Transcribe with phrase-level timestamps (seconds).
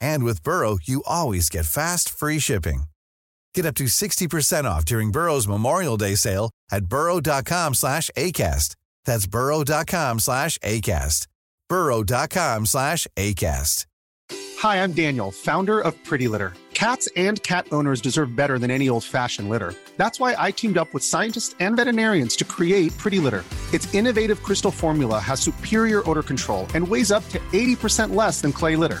[0.00, 2.84] And with Burrow, you always get fast, free shipping.
[3.54, 8.76] Get up to 60% off during Burrow's Memorial Day sale at burrow.com slash ACAST.
[9.04, 11.26] That's burrow.com slash ACAST.
[11.68, 13.86] burrow.com slash ACAST.
[14.58, 16.52] Hi, I'm Daniel, founder of Pretty Litter.
[16.74, 19.74] Cats and cat owners deserve better than any old-fashioned litter.
[19.96, 23.44] That's why I teamed up with scientists and veterinarians to create Pretty Litter.
[23.72, 28.52] Its innovative crystal formula has superior odor control and weighs up to 80% less than
[28.52, 29.00] clay litter.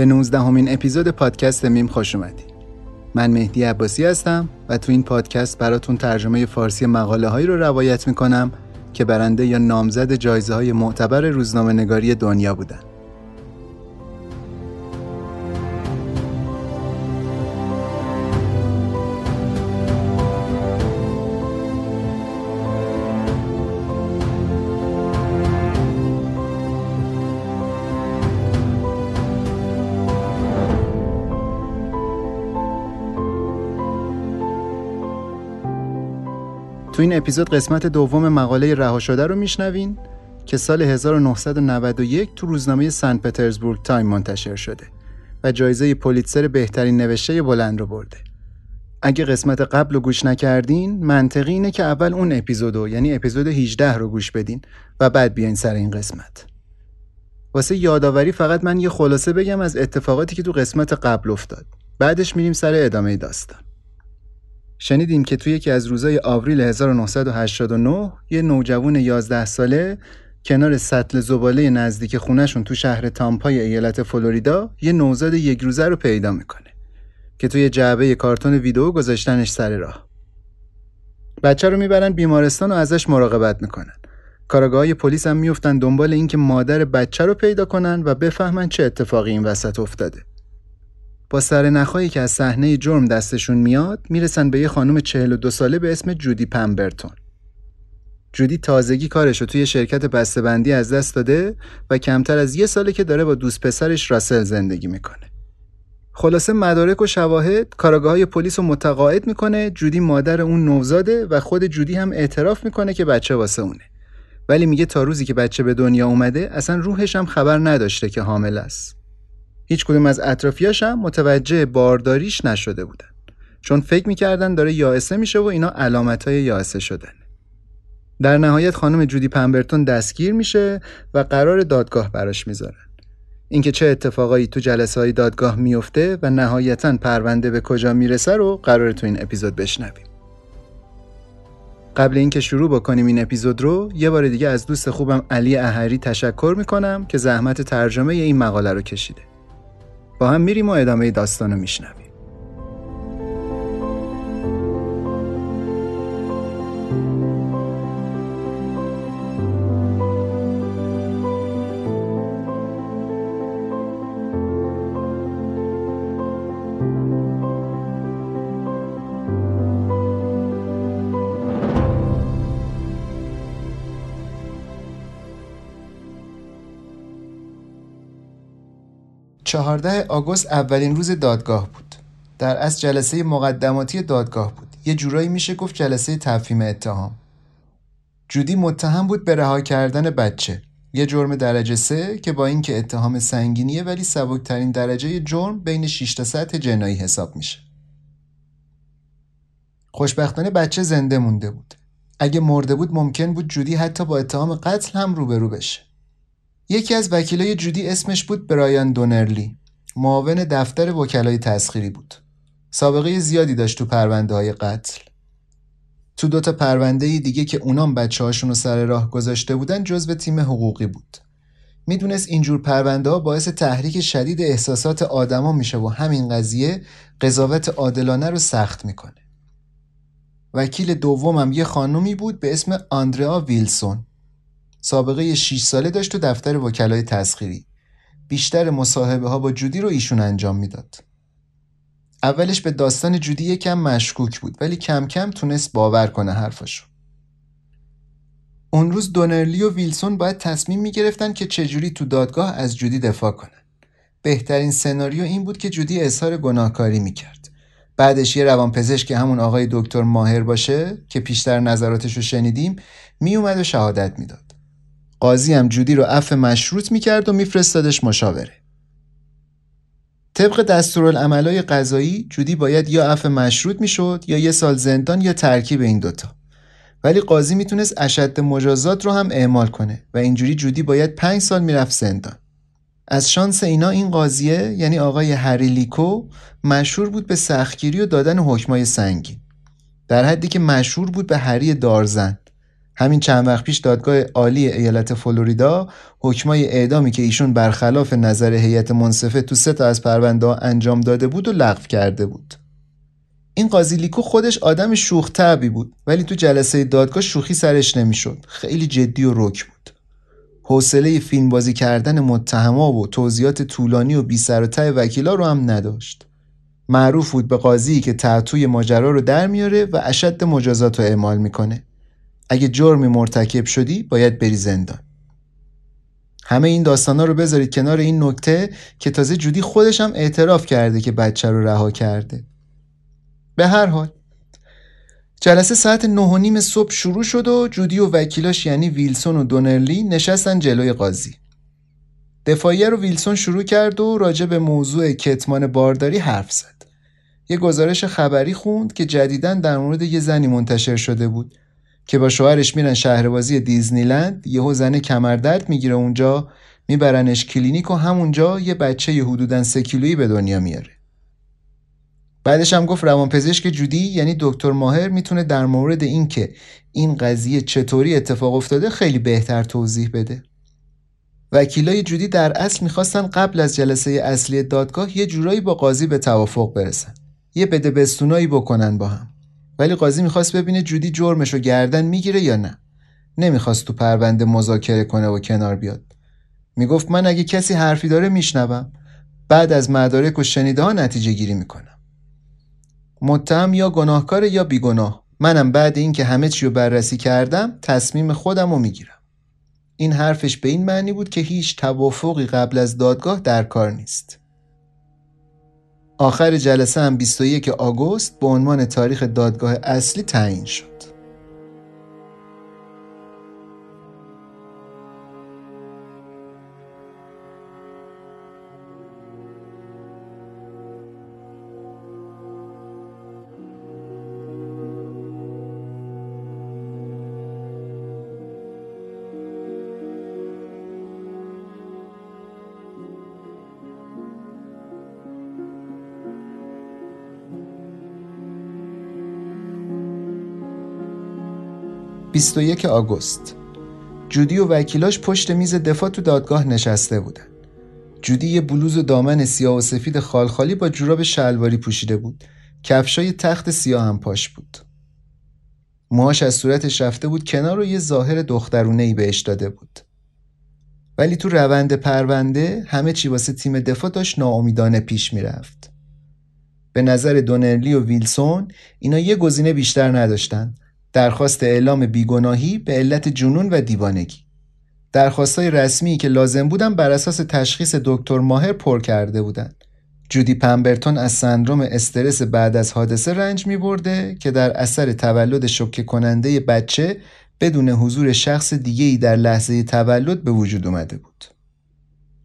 [0.00, 2.42] به 19 همین اپیزود پادکست میم خوش اومدی.
[3.14, 8.08] من مهدی عباسی هستم و تو این پادکست براتون ترجمه فارسی مقاله هایی رو روایت
[8.08, 8.52] می‌کنم
[8.92, 12.78] که برنده یا نامزد جایزه های معتبر روزنامه نگاری دنیا بودن.
[37.00, 39.98] تو این اپیزود قسمت دوم مقاله رها شده رو میشنوین
[40.46, 44.86] که سال 1991 تو روزنامه سن پترزبورگ تایم منتشر شده
[45.44, 48.16] و جایزه پولیتسر بهترین نوشته بلند رو برده.
[49.02, 53.92] اگه قسمت قبل رو گوش نکردین منطقی اینه که اول اون اپیزودو یعنی اپیزود 18
[53.92, 54.62] رو گوش بدین
[55.00, 56.46] و بعد بیاین سر این قسمت.
[57.54, 61.66] واسه یادآوری فقط من یه خلاصه بگم از اتفاقاتی که تو قسمت قبل افتاد.
[61.98, 63.69] بعدش میریم سر ادامه داستان.
[64.82, 69.98] شنیدیم که توی یکی از روزای آوریل 1989 یه نوجوان 11 ساله
[70.44, 75.96] کنار سطل زباله نزدیک خونهشون تو شهر تامپای ایالت فلوریدا یه نوزاد یک روزه رو
[75.96, 76.70] پیدا می‌کنه
[77.38, 80.08] که توی جعبه کارتون ویدیو گذاشتنش سر راه.
[81.42, 83.94] بچه رو می‌برن بیمارستان و ازش مراقبت می‌کنن.
[84.48, 89.30] کاراگاه پلیس هم میفتن دنبال اینکه مادر بچه رو پیدا کنن و بفهمن چه اتفاقی
[89.30, 90.22] این وسط افتاده.
[91.30, 95.78] با سر نخایی که از صحنه جرم دستشون میاد می‌رسن به یه خانم 42 ساله
[95.78, 97.10] به اسم جودی پمبرتون.
[98.32, 101.56] جودی تازگی کارش رو توی شرکت بسته‌بندی از دست داده
[101.90, 105.30] و کمتر از یه ساله که داره با دوست پسرش راسل زندگی می‌کنه.
[106.12, 111.40] خلاصه مدارک و شواهد کاراگاه های پلیس رو متقاعد می‌کنه جودی مادر اون نوزاده و
[111.40, 113.84] خود جودی هم اعتراف می‌کنه که بچه واسه اونه.
[114.48, 118.22] ولی میگه تا روزی که بچه به دنیا اومده اصلا روحش هم خبر نداشته که
[118.22, 118.99] حامل است.
[119.70, 123.06] هیچ کدوم از اطرافیاش هم متوجه بارداریش نشده بودن.
[123.60, 127.12] چون فکر می‌کردن داره یائسه میشه و اینا علامت های یائسه شدن.
[128.22, 130.80] در نهایت خانم جودی پمبرتون دستگیر میشه
[131.14, 132.86] و قرار دادگاه براش می‌ذارن.
[133.48, 138.56] اینکه چه اتفاقایی تو جلسه های دادگاه میفته و نهایتا پرونده به کجا می‌رسه رو
[138.56, 140.06] قرار تو این اپیزود بشنویم.
[141.96, 145.98] قبل اینکه شروع بکنیم این اپیزود رو یه بار دیگه از دوست خوبم علی اهری
[145.98, 149.29] تشکر می‌کنم که زحمت ترجمه این مقاله رو کشیده.
[150.20, 151.99] با هم میریم و ادامه داستان رو میشنویم.
[179.50, 181.94] 14 آگوست اولین روز دادگاه بود.
[182.38, 184.76] در از جلسه مقدماتی دادگاه بود.
[184.84, 187.14] یه جورایی میشه گفت جلسه تفهیم اتهام.
[188.28, 190.62] جودی متهم بود به رها کردن بچه.
[190.92, 196.14] یه جرم درجه سه که با اینکه اتهام سنگینیه ولی سبکترین درجه جرم بین 6
[196.14, 197.58] تا سطح جنایی حساب میشه.
[199.92, 201.74] خوشبختانه بچه زنده مونده بود.
[202.20, 205.89] اگه مرده بود ممکن بود جودی حتی با اتهام قتل هم روبرو بشه.
[206.72, 209.56] یکی از وکیلای جودی اسمش بود برایان دونرلی.
[209.96, 212.14] معاون دفتر وکلای تسخیری بود.
[212.70, 215.00] سابقه زیادی داشت تو پرونده های قتل.
[216.16, 220.40] تو دوتا پرونده دیگه که اونام بچه هاشون رو سر راه گذاشته بودن جزو تیم
[220.40, 221.16] حقوقی بود.
[221.86, 226.82] می‌دونست اینجور پرونده ها باعث تحریک شدید احساسات آدما میشه و همین قضیه
[227.20, 229.20] قضاوت عادلانه رو سخت می‌کنه.
[230.54, 234.06] وکیل دومم یه خانومی بود به اسم آندرا ویلسون.
[234.80, 237.66] سابقه 6 ساله داشت تو دفتر وکلای تسخیری.
[238.28, 241.04] بیشتر مصاحبه ها با جودی رو ایشون انجام می‌داد.
[242.22, 246.84] اولش به داستان جودی یکم مشکوک بود ولی کم کم تونست باور کنه حرفاشو.
[248.70, 253.32] اون روز دونرلی و ویلسون باید تصمیم می‌گرفتن که چجوری تو دادگاه از جودی دفاع
[253.32, 253.50] کنن.
[254.22, 257.50] بهترین سناریو این بود که جودی اظهار گناهکاری می‌کرد.
[257.96, 262.76] بعدش یه روانپزشک که همون آقای دکتر ماهر باشه که پیشتر نظراتش رو شنیدیم
[263.20, 264.49] میومد و شهادت می‌داد.
[265.20, 268.52] قاضی هم جودی رو عفو مشروط می‌کرد و میفرستادش مشاوره.
[270.34, 275.80] طبق دستورالعملای قضایی جودی باید یا عفو مشروط می‌شد یا یه سال زندان یا ترکیب
[275.80, 276.28] این دوتا.
[277.04, 281.62] ولی قاضی می‌تونست اشد مجازات رو هم اعمال کنه و اینجوری جودی باید پنج سال
[281.62, 282.34] می‌رفت زندان.
[283.08, 286.28] از شانس اینا این قاضیه یعنی آقای هریلیکو
[286.64, 289.36] مشهور بود به سختگیری و دادن حکمای سنگین.
[290.08, 292.38] در حدی که مشهور بود به هری دارزن
[293.00, 295.88] همین چند وقت پیش دادگاه عالی ایالت فلوریدا
[296.18, 301.26] حکمای اعدامی که ایشون برخلاف نظر هیئت منصفه تو سه تا از پرونده انجام داده
[301.26, 302.54] بود و لغو کرده بود.
[303.54, 305.30] این قاضی لیکو خودش آدم شوخ
[305.72, 308.38] بود ولی تو جلسه دادگاه شوخی سرش نمی‌شد.
[308.48, 309.90] خیلی جدی و رک بود.
[310.62, 315.44] حوصله فیلم بازی کردن متهما و توضیحات طولانی و بی سر و ته وکیلا رو
[315.44, 316.26] هم نداشت.
[316.88, 321.38] معروف بود به قاضی که تعطوی ماجرا رو در میاره و اشد مجازات رو اعمال
[321.38, 321.82] می‌کنه.
[322.50, 324.98] اگه جرمی مرتکب شدی باید بری زندان.
[326.44, 331.00] همه این داستانا رو بذارید کنار این نکته که تازه جودی خودش هم اعتراف کرده
[331.00, 332.44] که بچه رو رها کرده.
[333.56, 334.08] به هر حال
[335.40, 339.44] جلسه ساعت نه و نیم صبح شروع شد و جودی و وکیلاش یعنی ویلسون و
[339.44, 341.36] دونرلی نشستن جلوی قاضی.
[342.46, 346.84] دفاعیه رو ویلسون شروع کرد و راجع به موضوع کتمان بارداری حرف زد.
[347.48, 351.59] یه گزارش خبری خوند که جدیدن در مورد یه زنی منتشر شده بود.
[352.10, 356.48] که با شوهرش میرن شهربازی دیزنیلند یهو زنه کمردرد می‌گیره اونجا
[356.88, 360.90] میبرنش کلینیک و همونجا یه بچه یه حدودا سه کیلویی به دنیا میاره.
[362.44, 366.52] بعدش هم گفت روانپزشک جودی یعنی دکتر ماهر می‌تونه در مورد اینکه
[366.92, 370.42] این قضیه چطوری اتفاق افتاده خیلی بهتر توضیح بده.
[371.52, 376.18] وکیلای جودی در اصل می‌خواستن قبل از جلسه اصلی دادگاه یه جورایی با قاضی به
[376.18, 377.14] توافق برسن.
[377.54, 379.26] یه بده بستونایی بکنن با هم.
[379.80, 382.78] ولی قاضی می‌خواست ببینه جودی جرمشو گردن می‌گیره یا نه.
[383.38, 386.02] نمی‌خواست تو پرونده مذاکره کنه و کنار بیاد.
[386.76, 388.92] می‌گفت من اگه کسی حرفی داره میشنوم.
[389.48, 391.98] بعد از مدارک و شنیده ها نتیجه گیری می‌کنم.
[393.22, 395.24] متهم یا گناهکار یا بیگناه.
[395.40, 399.20] منم بعد اینکه همه چی رو بررسی کردم تصمیم خودم رو می‌گیرم.
[399.96, 404.39] این حرفش به این معنی بود که هیچ توافقی قبل از دادگاه در کار نیست.
[406.20, 411.09] آخر جلسه هم 21 آگوست به عنوان تاریخ دادگاه اصلی تعیین شد.
[442.40, 443.56] 21 آگوست
[444.28, 447.42] جودی و وکیلاش پشت میز دفاع تو دادگاه نشسته بودن.
[448.22, 452.44] جودی یه بلوز و دامن سیاه و سفید خالخالی با جوراب شلواری پوشیده بود.
[452.82, 454.78] کفشای تخت سیاه هم پاش بود.
[456.10, 460.00] موهاش از صورتش رفته بود کنار و یه ظاهر دخترونه ای بهش داده بود.
[461.18, 465.90] ولی تو روند پرونده همه چی واسه تیم دفاع داشت ناامیدانه پیش می‌رفت.
[466.92, 468.68] به نظر دونرلی و ویلسون
[468.98, 470.74] اینا یه گزینه بیشتر نداشتن
[471.12, 474.44] درخواست اعلام بیگناهی به علت جنون و دیوانگی
[475.12, 479.84] درخواستای رسمی که لازم بودن بر اساس تشخیص دکتر ماهر پر کرده بودند.
[480.28, 485.66] جودی پمبرتون از سندروم استرس بعد از حادثه رنج می برده که در اثر تولد
[485.66, 487.16] شوکه کننده بچه
[487.60, 491.44] بدون حضور شخص دیگه ای در لحظه تولد به وجود اومده بود.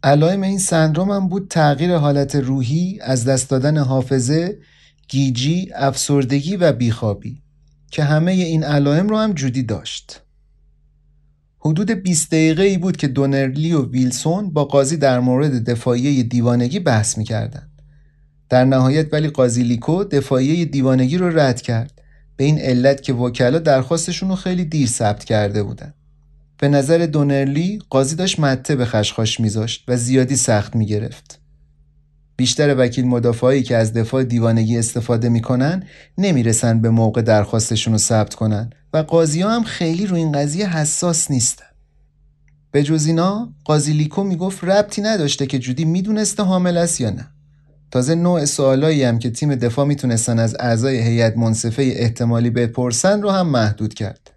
[0.02, 4.58] علائم این سندروم هم بود تغییر حالت روحی، از دست دادن حافظه،
[5.08, 7.42] گیجی، افسردگی و بیخوابی
[7.96, 10.22] که همه این علائم رو هم جودی داشت.
[11.58, 16.80] حدود 20 دقیقه ای بود که دونرلی و ویلسون با قاضی در مورد دفاعیه دیوانگی
[16.80, 17.82] بحث می‌کردند.
[18.48, 22.02] در نهایت ولی قاضی لیکو دفاعیه دیوانگی رو رد کرد
[22.36, 25.94] به این علت که وکلا درخواستشون رو خیلی دیر ثبت کرده بودن.
[26.58, 31.40] به نظر دونرلی قاضی داشت مته به خشخاش میذاشت و زیادی سخت می‌گرفت.
[32.36, 35.82] بیشتر وکیل مدافعایی که از دفاع دیوانگی استفاده می‌کنن
[36.18, 40.76] نمی‌رسن به موقع درخواستشون رو ثبت کنن و قاضی ها هم خیلی رو این قضیه
[40.76, 41.64] حساس نیستن.
[42.70, 47.28] به جز اینا قاضی لیکو می‌گفت ربطی نداشته که جودی می‌دونسته حامل است یا نه.
[47.90, 53.30] تازه نوع سوالایی هم که تیم دفاع می‌تونستن از اعضای هیئت منصفه احتمالی بپرسن رو
[53.30, 54.30] هم محدود کرد.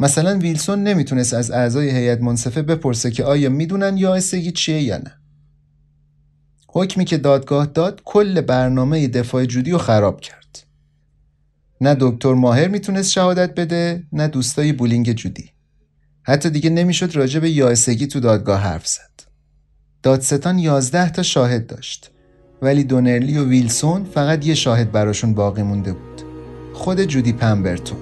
[0.00, 5.12] مثلا ویلسون نمی‌تونست از اعضای هیئت منصفه بپرسه که آیا می‌دونن یا چیه یا نه.
[6.68, 10.64] حکمی که دادگاه داد کل برنامه دفاع جودی رو خراب کرد.
[11.80, 15.50] نه دکتر ماهر می‌تونست شهادت بده نه دوستای بولینگ جودی.
[16.22, 19.20] حتی دیگه نمی‌شد راجع به یائسگی تو دادگاه حرف زد.
[20.02, 22.10] دادستان 11 تا شاهد داشت.
[22.62, 26.22] ولی دونرلی و ویلسون فقط یه شاهد براشون باقی مونده بود
[26.72, 27.98] خود جودی پمبرتون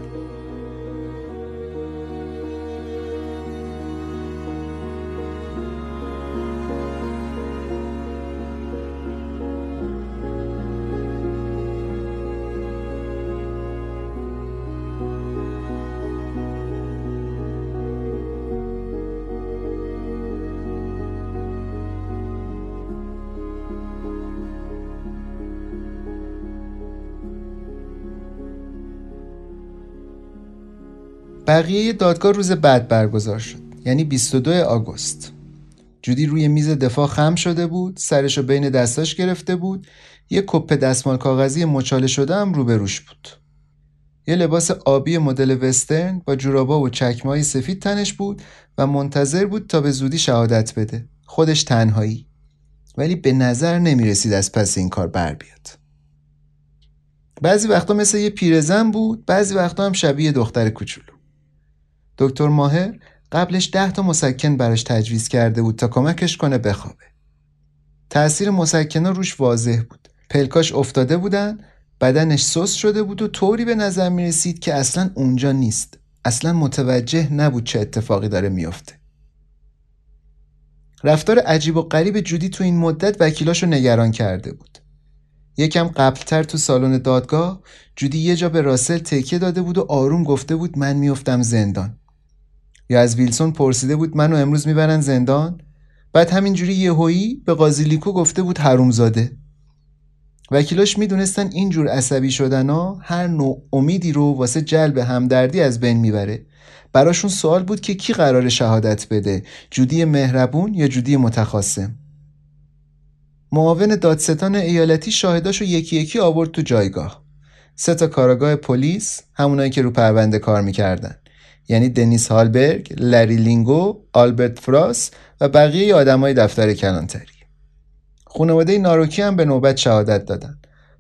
[31.47, 35.33] بقیه دادگاه روز بعد برگزار شد یعنی 22 آگوست.
[36.03, 39.87] جودی روی میز دفاع خم شده بود سرشو بین دستاش گرفته بود
[40.31, 43.29] یه کپ دستمال کاغذی مچاله شده هم روبروش بود.
[44.27, 48.43] یه لباس آبی مدل وسترن با جورابا و چکمای سفید تنش بود
[48.79, 51.09] و منتظر بود تا به زودی شهادت بده.
[51.25, 52.27] خودش تنهایی.
[52.97, 55.79] ولی به نظر نمی رسید از پس این کار بر بیاد.
[57.43, 61.16] بعضی وقتا مثل یه پیرزن بود بعضی وقتا هم شبیه دختر کوچولو.
[62.19, 62.99] دکتر ماهر
[63.33, 67.05] قبلش ده تا مسکن براش تجویز کرده بود تا کمکش کنه بخوابه.
[68.11, 70.09] تأثیر مسکن روش واضح بود.
[70.31, 71.59] پلکاش افتاده بودن،
[72.01, 75.99] بدنش سس شده بود و طوری به نظر می رسید که اصلا اونجا نیست.
[76.25, 78.93] اصلا متوجه نبود چه اتفاقی داره میافته.
[81.05, 84.79] رفتار عجیب و غریب جودی تو این مدت وکیلاشو نگران کرده بود.
[85.57, 87.63] یکم قبلتر تو سالن دادگاه
[87.97, 91.99] جودی یه جا به راسل تکیه داده بود و آروم گفته بود من میافتم زندان.
[92.89, 95.61] یا از ویلسون پرسیده بود منو امروز می‌برن زندان؟
[96.13, 99.33] بعد همینجوری یهویی به قاضی لیکو گفته بود حرومزاده.
[100.51, 105.97] وکیلاش می‌دونستن اینجور عصبی شدن ها هر نوع امیدی رو واسه جلب همدردی از بین
[105.97, 106.47] می‌بره.
[106.93, 111.95] براشون سوال بود که کی قرار شهادت بده جودی مهربون یا جودی متخاصم؟
[113.53, 117.23] معاون دادستان ایالتی شاهداشو یکی یکی آورد تو جایگاه.
[117.75, 121.17] سه تا کاراگاه پلیس همونایی که رو پرونده کار می‌کردن.
[121.69, 127.37] یعنی دنیس هالبرگ، لری لینگو، آلبرت فراس و بقیه آدمای دفتر کلانتری.
[128.27, 130.59] خانواده ناروکی هم به نوبت شهادت دادن.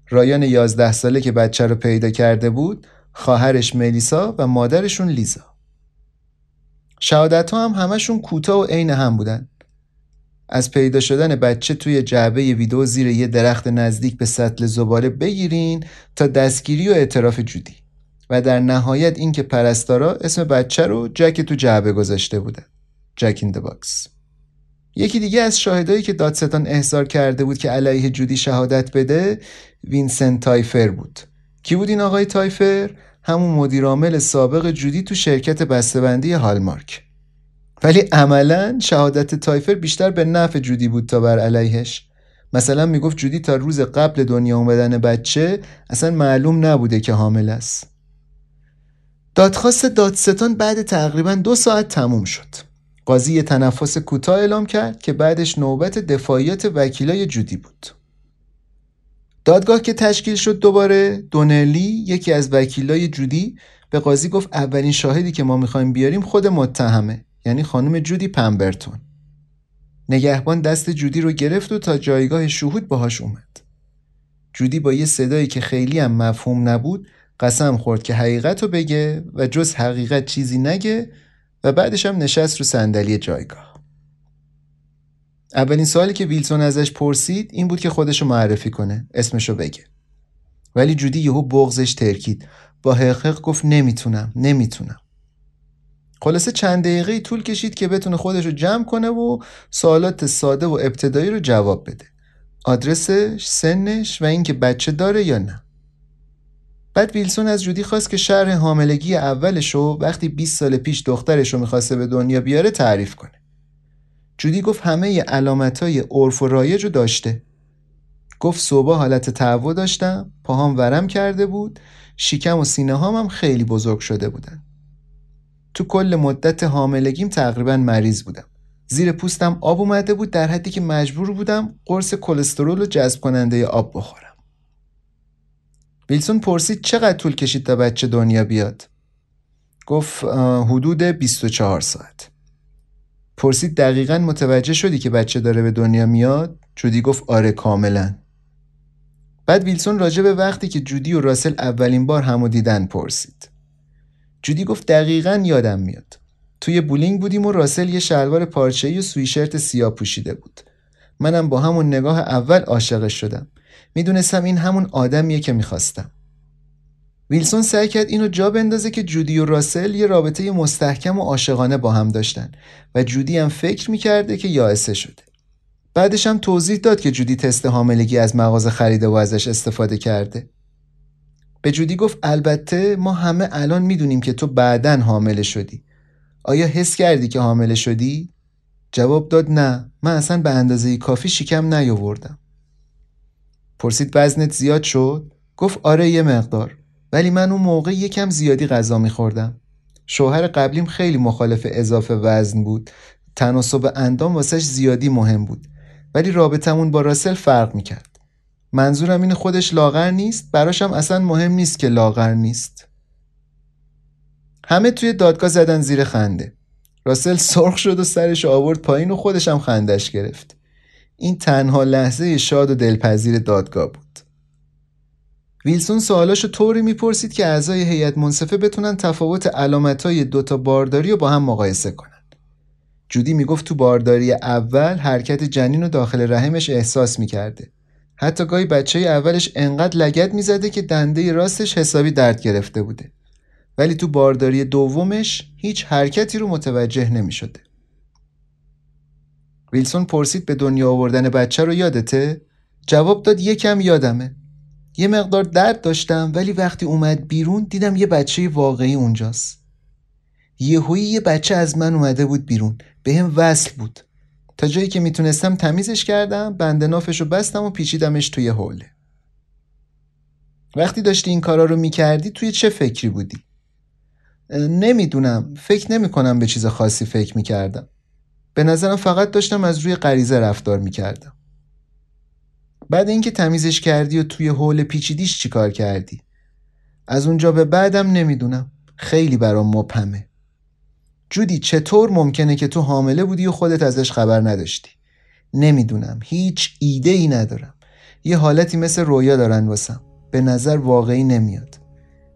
[0.08, 5.44] رایان 11 ساله که بچه رو پیدا کرده بود، خواهرش ملیسا و مادرشون لیزا.
[7.00, 9.48] شهادت ها هم همشون کوتاه و عین هم بودن.
[10.48, 15.84] از پیدا شدن بچه توی جعبه ویدئو زیر یه درخت نزدیک به سطل زباله بگیرین
[16.16, 17.74] تا دستگیری و اعتراف جودی.
[18.30, 22.64] و در نهایت اینکه پرستارا اسم بچه رو جک تو جعبه گذاشته بوده.
[23.16, 24.08] Jack in the box.
[24.96, 29.40] یکی دیگه از شاهدایی که دادستان احضار کرده بود که علیه جودی شهادت بده
[29.84, 31.20] وینسنت تایفر بود.
[31.62, 32.90] کی بود این آقای تایفر؟
[33.22, 37.02] همون مدیرعامل سابق جودی تو شرکت بسته‌بندی هالمارک.
[37.82, 42.08] ولی عملا شهادت تایفر بیشتر به نفع جودی بود تا بر علیهش.
[42.52, 47.95] مثلا می‌گفت جودی تا روز قبل دنیا اومدن بچه اصلا معلوم نبوده که حامل است.
[49.36, 52.46] دادخواست دادستان بعد تقریبا دو ساعت تموم شد.
[53.04, 57.86] قاضی یه تنفس کوتاه اعلام کرد که بعدش نوبت دفاعیات وکیلای جودی بود.
[59.44, 63.56] دادگاه که تشکیل شد دوباره دونرلی یکی از وکیلای جودی
[63.90, 69.00] به قاضی گفت اولین شاهدی که ما می‌خوایم بیاریم خود متهمه یعنی خانم جودی پمبرتون
[70.08, 73.60] نگهبان دست جودی رو گرفت و تا جایگاه شهود باهاش اومد
[74.54, 77.08] جودی با یه صدایی که خیلی هم مفهوم نبود
[77.40, 81.10] قسم خورد که حقیقت رو بگه و جز حقیقت چیزی نگه
[81.64, 83.76] و بعدش هم نشست رو صندلی جایگاه.
[85.54, 89.84] اولین سوالی که ویلسون ازش پرسید این بود که خودشو معرفی کنه اسمشو بگه.
[90.74, 92.48] ولی جودی یهو بغزش ترکید.
[92.82, 94.96] با حقق گفت نمی‌تونم نمی‌تونم.
[96.22, 99.38] خلاصه چند دقیقه طول کشید که بتونه خودش رو جمع کنه و
[99.70, 102.04] سوالات ساده و ابتدایی رو جواب بده.
[102.64, 105.62] آدرسش، سنش و اینکه بچه داره یا نه.
[106.96, 111.54] بعد ویلسون از جودی خواست که شرح حاملگی اولش رو وقتی 20 سال پیش دخترش
[111.54, 113.32] رو می‌خواسته به دنیا بیاره تعریف کنه.
[114.38, 117.42] جودی گفت همه علامت های عرف و رایج رو داشته.
[118.40, 121.80] گفت صبح حالت تعو داشتم پاهام ورم کرده بود
[122.16, 124.62] شیکم و سینه هام هم خیلی بزرگ شده بودن.
[125.74, 128.44] تو کل مدت حاملگیم تقریبا مریض بودم.
[128.88, 133.66] زیر پوستم آب اومده بود در حدی که مجبور بودم قرص کلسترول و جذب کننده
[133.66, 134.25] آب بخورم.
[136.10, 138.88] ویلسون پرسید چقدر طول کشید تا بچه دنیا بیاد؟
[139.86, 140.24] گفت
[140.68, 142.30] حدود 24 ساعت.
[143.36, 148.14] پرسید دقیقا متوجه شدی که بچه داره به دنیا میاد؟ جودی گفت آره کاملا.
[149.46, 153.48] بعد ویلسون راجع به وقتی که جودی و راسل اولین بار همو دیدن پرسید.
[154.42, 156.18] جودی گفت دقیقا یادم میاد.
[156.60, 160.60] توی بولینگ بودیم و راسل یه شلوار پارچه‌ای و سویشرت سیاه پوشیده بود.
[161.20, 163.48] منم با همون نگاه اول عاشقش شدم.
[163.94, 166.10] می‌دونستم این همون آدمیه که می‌خواستم.
[167.30, 171.76] ویلسون سعی کرد اینو جا بندازه که جودی و راسل یه رابطه مستحکم و عاشقانه
[171.76, 172.50] با هم داشتن
[172.94, 175.22] و جودی هم فکر می‌کرده که یائسه شده.
[175.94, 180.50] بعدش هم توضیح داد که جودی تست حاملگی از مغازه خریده و ازش استفاده کرده.
[181.62, 185.84] به جودی گفت البته ما همه الان می‌دونیم که تو بعدن حامله شدی.
[186.44, 188.32] آیا حس کردی که حامله شدی؟
[188.92, 189.90] جواب داد نه.
[190.02, 192.38] من اصلا به اندازه کافی شکم نیاوردم.
[193.78, 196.76] پرسید وزنت زیاد شد؟ گفت آره یه مقدار.
[197.12, 199.60] ولی من اون موقع یکم زیادی غذا میخوردم.
[200.06, 202.90] شوهر قبلیم خیلی مخالف اضافه وزن بود.
[203.36, 205.66] تناسب اندام واسش زیادی مهم بود.
[206.14, 208.18] ولی رابطمون با راسل فرق می‌کرد.
[208.72, 212.88] منظورم این خودش لاغر نیست براشم اصلا مهم نیست که لاغر نیست.
[214.68, 216.52] همه توی دادگاه زدن زیر خنده.
[217.04, 220.55] راسل سرخ شد و سرش آورد پایین و خودشم خندش گرفت.
[221.16, 224.20] این تنها لحظه شاد و دلپذیر دادگاه بود
[225.64, 231.30] ویلسون سوالاشو طوری می‌پرسید که اعضای هیئت منصفه بتونن تفاوت علامتهای دوتا بارداری رو با
[231.30, 232.10] هم مقایسه کنن.
[233.08, 237.72] جودی می‌گفت تو بارداری اول حرکت جنین رو داخل رحمش احساس می‌کرده.
[238.16, 243.12] حتی گاهی بچه اولش انقدر لگت می‌زده که دنده راستش حسابی درد گرفته بوده.
[243.78, 247.60] ولی تو بارداری دومش هیچ حرکتی رو متوجه نمی‌شده.
[249.76, 252.40] ویلسون پرسید به دنیا آوردن بچه رو یادته؟
[252.86, 254.36] جواب داد یکم یادمه.
[254.96, 259.58] یه مقدار درد داشتم ولی وقتی اومد بیرون دیدم یه بچه واقعی اونجاست
[260.58, 264.00] یهویی یه بچه از من اومده بود بیرون به هم وصل بود
[264.56, 268.90] تا جایی که می‌تونستم تمیزش کردم بند نافش رو بستم و پیچیدمش توی حوله
[270.76, 273.38] وقتی داشتی این کارا رو می‌کردی توی چه فکری بودی؟
[274.50, 277.88] نمی‌دونم فکر نمی‌کنم به چیز خاصی فکر می‌کردم
[278.56, 281.32] به نظرم فقط داشتم از روی غریزه رفتار می‌کردم.
[282.90, 286.20] بعد اینکه تمیزش کردی و توی حول پیچیدیش چیکار کردی؟
[287.08, 288.70] از اونجا به بعدم نمی‌دونم.
[288.96, 290.28] خیلی برام مبهمه.
[291.30, 294.90] جودی چطور ممکنه که تو حامله بودی و خودت ازش خبر نداشتی؟
[295.54, 296.20] نمی‌دونم.
[296.24, 297.74] هیچ ایده ای ندارم.
[298.24, 300.00] یه حالتی مثل رویا دارن واسم.
[300.30, 301.78] به نظر واقعی نمیاد.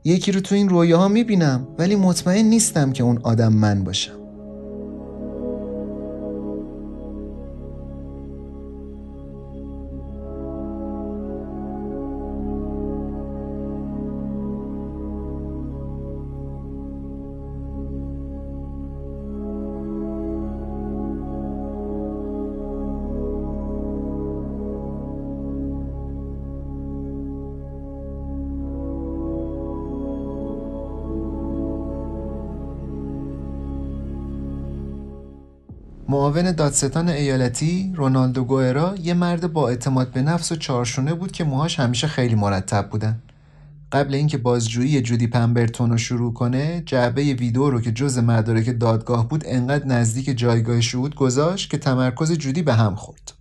[0.04, 4.19] یکی رو تو این رویاها می‌بینم ولی مطمئن نیستم که اون آدم من باشم.
[36.20, 41.44] معاون دادستان ایالتی رونالدو گوئرا یه مرد با اعتماد به نفس و چارشونه بود که
[41.44, 43.22] موهاش همیشه خیلی مرتب بودن.
[43.92, 49.28] قبل اینکه بازجویی جودی پمبرتون رو شروع کنه جعبه ویدیو رو که جز مدارک دادگاه
[49.28, 53.32] بود انقدر نزدیک جایگاه شهود گذاشت که تمرکز جودی به هم خورد.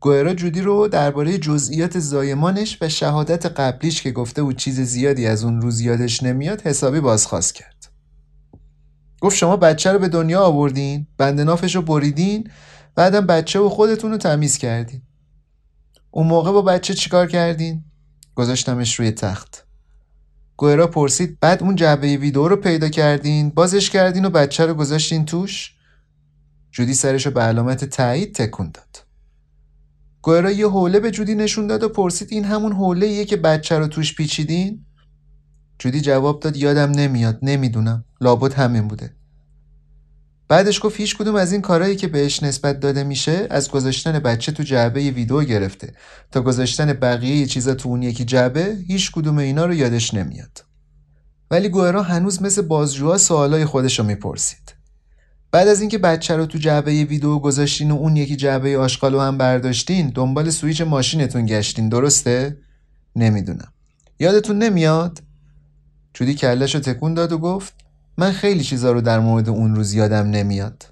[0.00, 5.44] گوئرا جودی رو درباره جزئیات زایمانش و شهادت قبلیش که گفته بود چیز زیادی از
[5.44, 7.79] اون روز یادش نمیاد حسابی بازخواست کرد.
[9.20, 12.50] گفت شما بچه رو به دنیا آوردین بند نافش رو بریدین
[12.94, 15.02] بعدم بچه و خودتون رو تمیز کردین.
[16.10, 17.84] اون موقع با بچه چیکار کردین؟
[18.34, 19.66] گذاشتمش روی تخت.
[20.56, 25.24] گوهرا پرسید بعد اون جعبه ویدیو رو پیدا کردین بازش کردین و بچه رو گذاشتین
[25.24, 25.74] توش؟
[26.72, 29.04] جودی سرش رو به علامت تایید تکون داد.
[30.22, 33.86] گوهرا یه حوله به جودی نشون داد و پرسید این همون حوله که بچه رو
[33.86, 34.86] توش پیچیدین؟
[35.80, 38.04] جودی جواب داد یادم نمیاد نمی‌دونم.
[38.20, 39.14] لابد همین بوده.
[40.48, 44.52] بعدش گفت هیچ کدوم از این کارهایی که بهش نسبت داده میشه از گذاشتن بچه
[44.52, 45.92] تو جعبه ویدیو گرفته.
[46.30, 50.64] تا گذاشتن بقیه چیزا تو اون یکی جعبه هیچ کدوم اینا رو یادش نمیاد.
[51.50, 54.74] ولی گوهرا هنوز مثل بازجوها سوالای خودش رو می‌پرسید.
[55.52, 59.20] بعد از اینکه بچه رو تو جعبه ویدیو گذاشتین و اون یکی جعبه آشغال رو
[59.20, 61.88] هم برداشتین دنبال سویچ ماشینتون گشتین.
[61.88, 62.56] درسته؟
[63.16, 63.72] نمی‌دونم.
[64.20, 65.22] یادتون نمیاد؟
[66.14, 67.74] جودی کلش رو تکون داد و گفت
[68.18, 70.86] من خیلی چیزا رو در مورد اون روز یادم نمیاد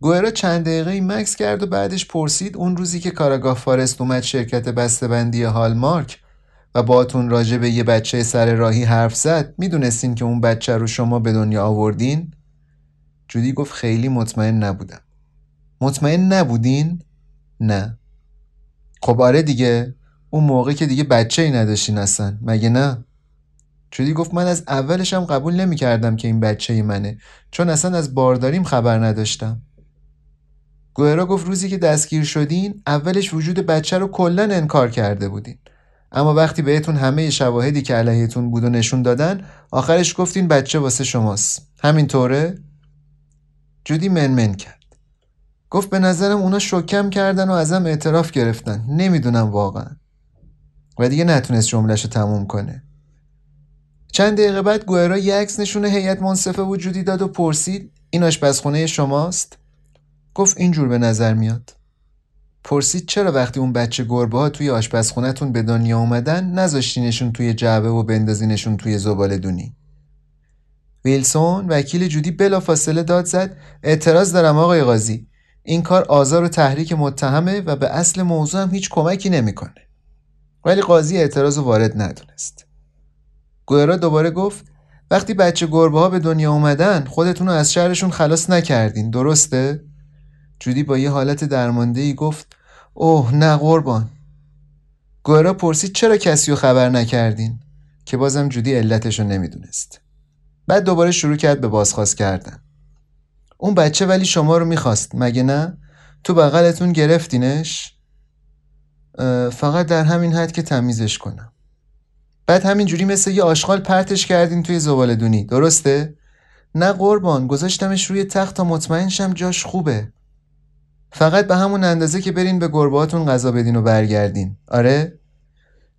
[0.00, 4.68] گوهرا چند دقیقه مکس کرد و بعدش پرسید اون روزی که کاراگاه فارست اومد شرکت
[4.68, 6.18] بسته‌بندی هالمارک
[6.74, 10.86] و باتون راجع به یه بچه سر راهی حرف زد می‌دونستین که اون بچه رو
[10.86, 12.34] شما به دنیا آوردین؟
[13.28, 15.00] جودی گفت خیلی مطمئن نبودم
[15.80, 17.02] مطمئن نبودین؟
[17.60, 17.98] نه
[19.02, 19.94] خب آره دیگه
[20.30, 23.04] اون موقع که دیگه بچه ای نداشتین اصلا مگه نه؟
[23.92, 27.18] جودی گفت من از اولش هم قبول نمی کردم که این بچه ای منه
[27.50, 29.62] چون اصلا از بارداریم خبر نداشتم.
[30.94, 35.58] گوهرا گفت روزی که دستگیر شدین اولش وجود بچه رو کلا انکار کرده بودین.
[36.12, 41.04] اما وقتی بهتون همه شواهدی که علیهتون بود و نشون دادن آخرش گفتین بچه واسه
[41.04, 41.68] شماست.
[41.82, 42.58] همین طوره؟
[43.84, 44.82] جودی منمن کرد.
[45.70, 48.84] گفت به نظرم اونا شکم کردن و ازم اعتراف گرفتن.
[48.88, 49.96] نمی‌دونم واقعا.
[50.98, 52.82] و دیگه نتونست جملش رو تموم کنه.
[54.12, 58.86] چند دقیقه بعد گوهرا یه عکس نشونه هیئت منصفه وجودی داد و پرسید این آشپزخونه
[58.86, 59.58] شماست؟
[60.34, 61.76] گفت اینجور به نظر میاد.
[62.64, 67.88] پرسید چرا وقتی اون بچه گربه ها توی آشپزخونهتون به دنیا اومدن نذاشتینشون توی جعبه
[67.88, 69.76] و بندازینشون توی زباله دونی؟
[71.04, 75.26] ویلسون وکیل جودی بلا فاصله داد زد اعتراض دارم آقای قاضی.
[75.62, 79.88] این کار آزار و تحریک متهمه و به اصل موضوع هم هیچ کمکی نمی‌کنه.
[80.64, 82.71] ولی قاضی اعتراض وارد ندونست.
[83.66, 84.64] گوهرا دوباره گفت
[85.10, 89.84] وقتی بچه گربه ها به دنیا اومدن خودتون رو از شهرشون خلاص نکردین درسته؟
[90.60, 92.56] جودی با یه حالت درمانده گفت
[92.94, 94.10] اوه نه قربان
[95.22, 97.60] گوهرا پرسید چرا کسی رو خبر نکردین؟
[98.04, 100.00] که بازم جودی علتش رو نمی‌دونست
[100.66, 102.58] بعد دوباره شروع کرد به بازخواست کردن
[103.58, 105.78] اون بچه ولی شما رو می‌خواست مگه نه؟
[106.24, 107.94] تو بغلتون گرفتینش؟
[109.52, 111.52] فقط در همین حد که تمیزش کنم
[112.46, 115.44] بعد همینجوری مثل یه آشغال پرتش کردین توی زباله دونی.
[115.44, 116.14] درسته؟
[116.74, 120.12] نه قربان گذاشتمش روی تخت تا مطمئن شم جاش خوبه.
[121.12, 124.56] فقط به همون اندازه که برین به گربهاتون غذا بدین و برگردین.
[124.68, 125.18] آره؟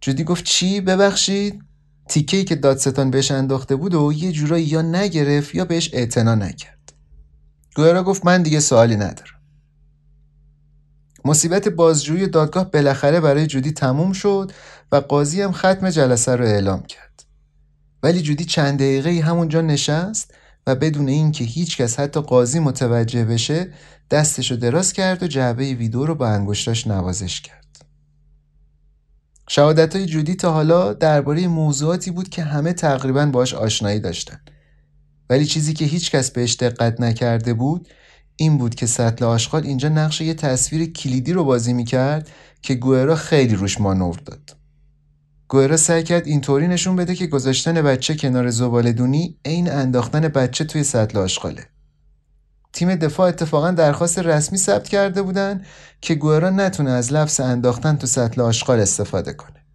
[0.01, 1.61] جودی گفت چی؟ ببخشید؟
[2.09, 6.93] تیکهی که دادستان بهش انداخته بود و یه جورایی یا نگرفت یا بهش اعتنا نکرد.
[7.75, 9.39] گوهرا گفت من دیگه سوالی ندارم.
[11.25, 14.51] مصیبت بازجویی دادگاه بالاخره برای جودی تموم شد.
[14.93, 17.23] و قاضی هم ختم جلسه رو اعلام کرد.
[18.03, 20.33] ولی جودی چند دقیقه همونجا نشست
[20.67, 23.73] و بدون اینکه هیچکس حتی قاضی متوجه بشه
[24.11, 27.85] دستش رو دراز کرد و جعبه ویدیو رو با انگشتاش نوازش کرد.
[29.49, 34.39] شهادت های جودی تا حالا درباره موضوعاتی بود که همه تقریبا باش آشنایی داشتن.
[35.29, 37.87] ولی چیزی که هیچکس بهش دقت نکرده بود
[38.35, 42.29] این بود که سطل آشغال اینجا نقش یه تصویر کلیدی رو بازی می‌کرد
[42.61, 44.62] که گوهرا خیلی روش مانور داد.
[45.47, 50.65] گوهرا سعی کرد اینطوری نشون بده که گذاشتن بچه کنار زباله دونی عین انداختن بچه
[50.65, 51.65] توی سطل آشغاله.
[52.73, 55.65] تیم دفاع اتفاقا درخواست رسمی ثبت کرده بودن
[56.01, 59.65] که گوهرا نتونه از لفظ انداختن تو سطل آشغال استفاده کنه.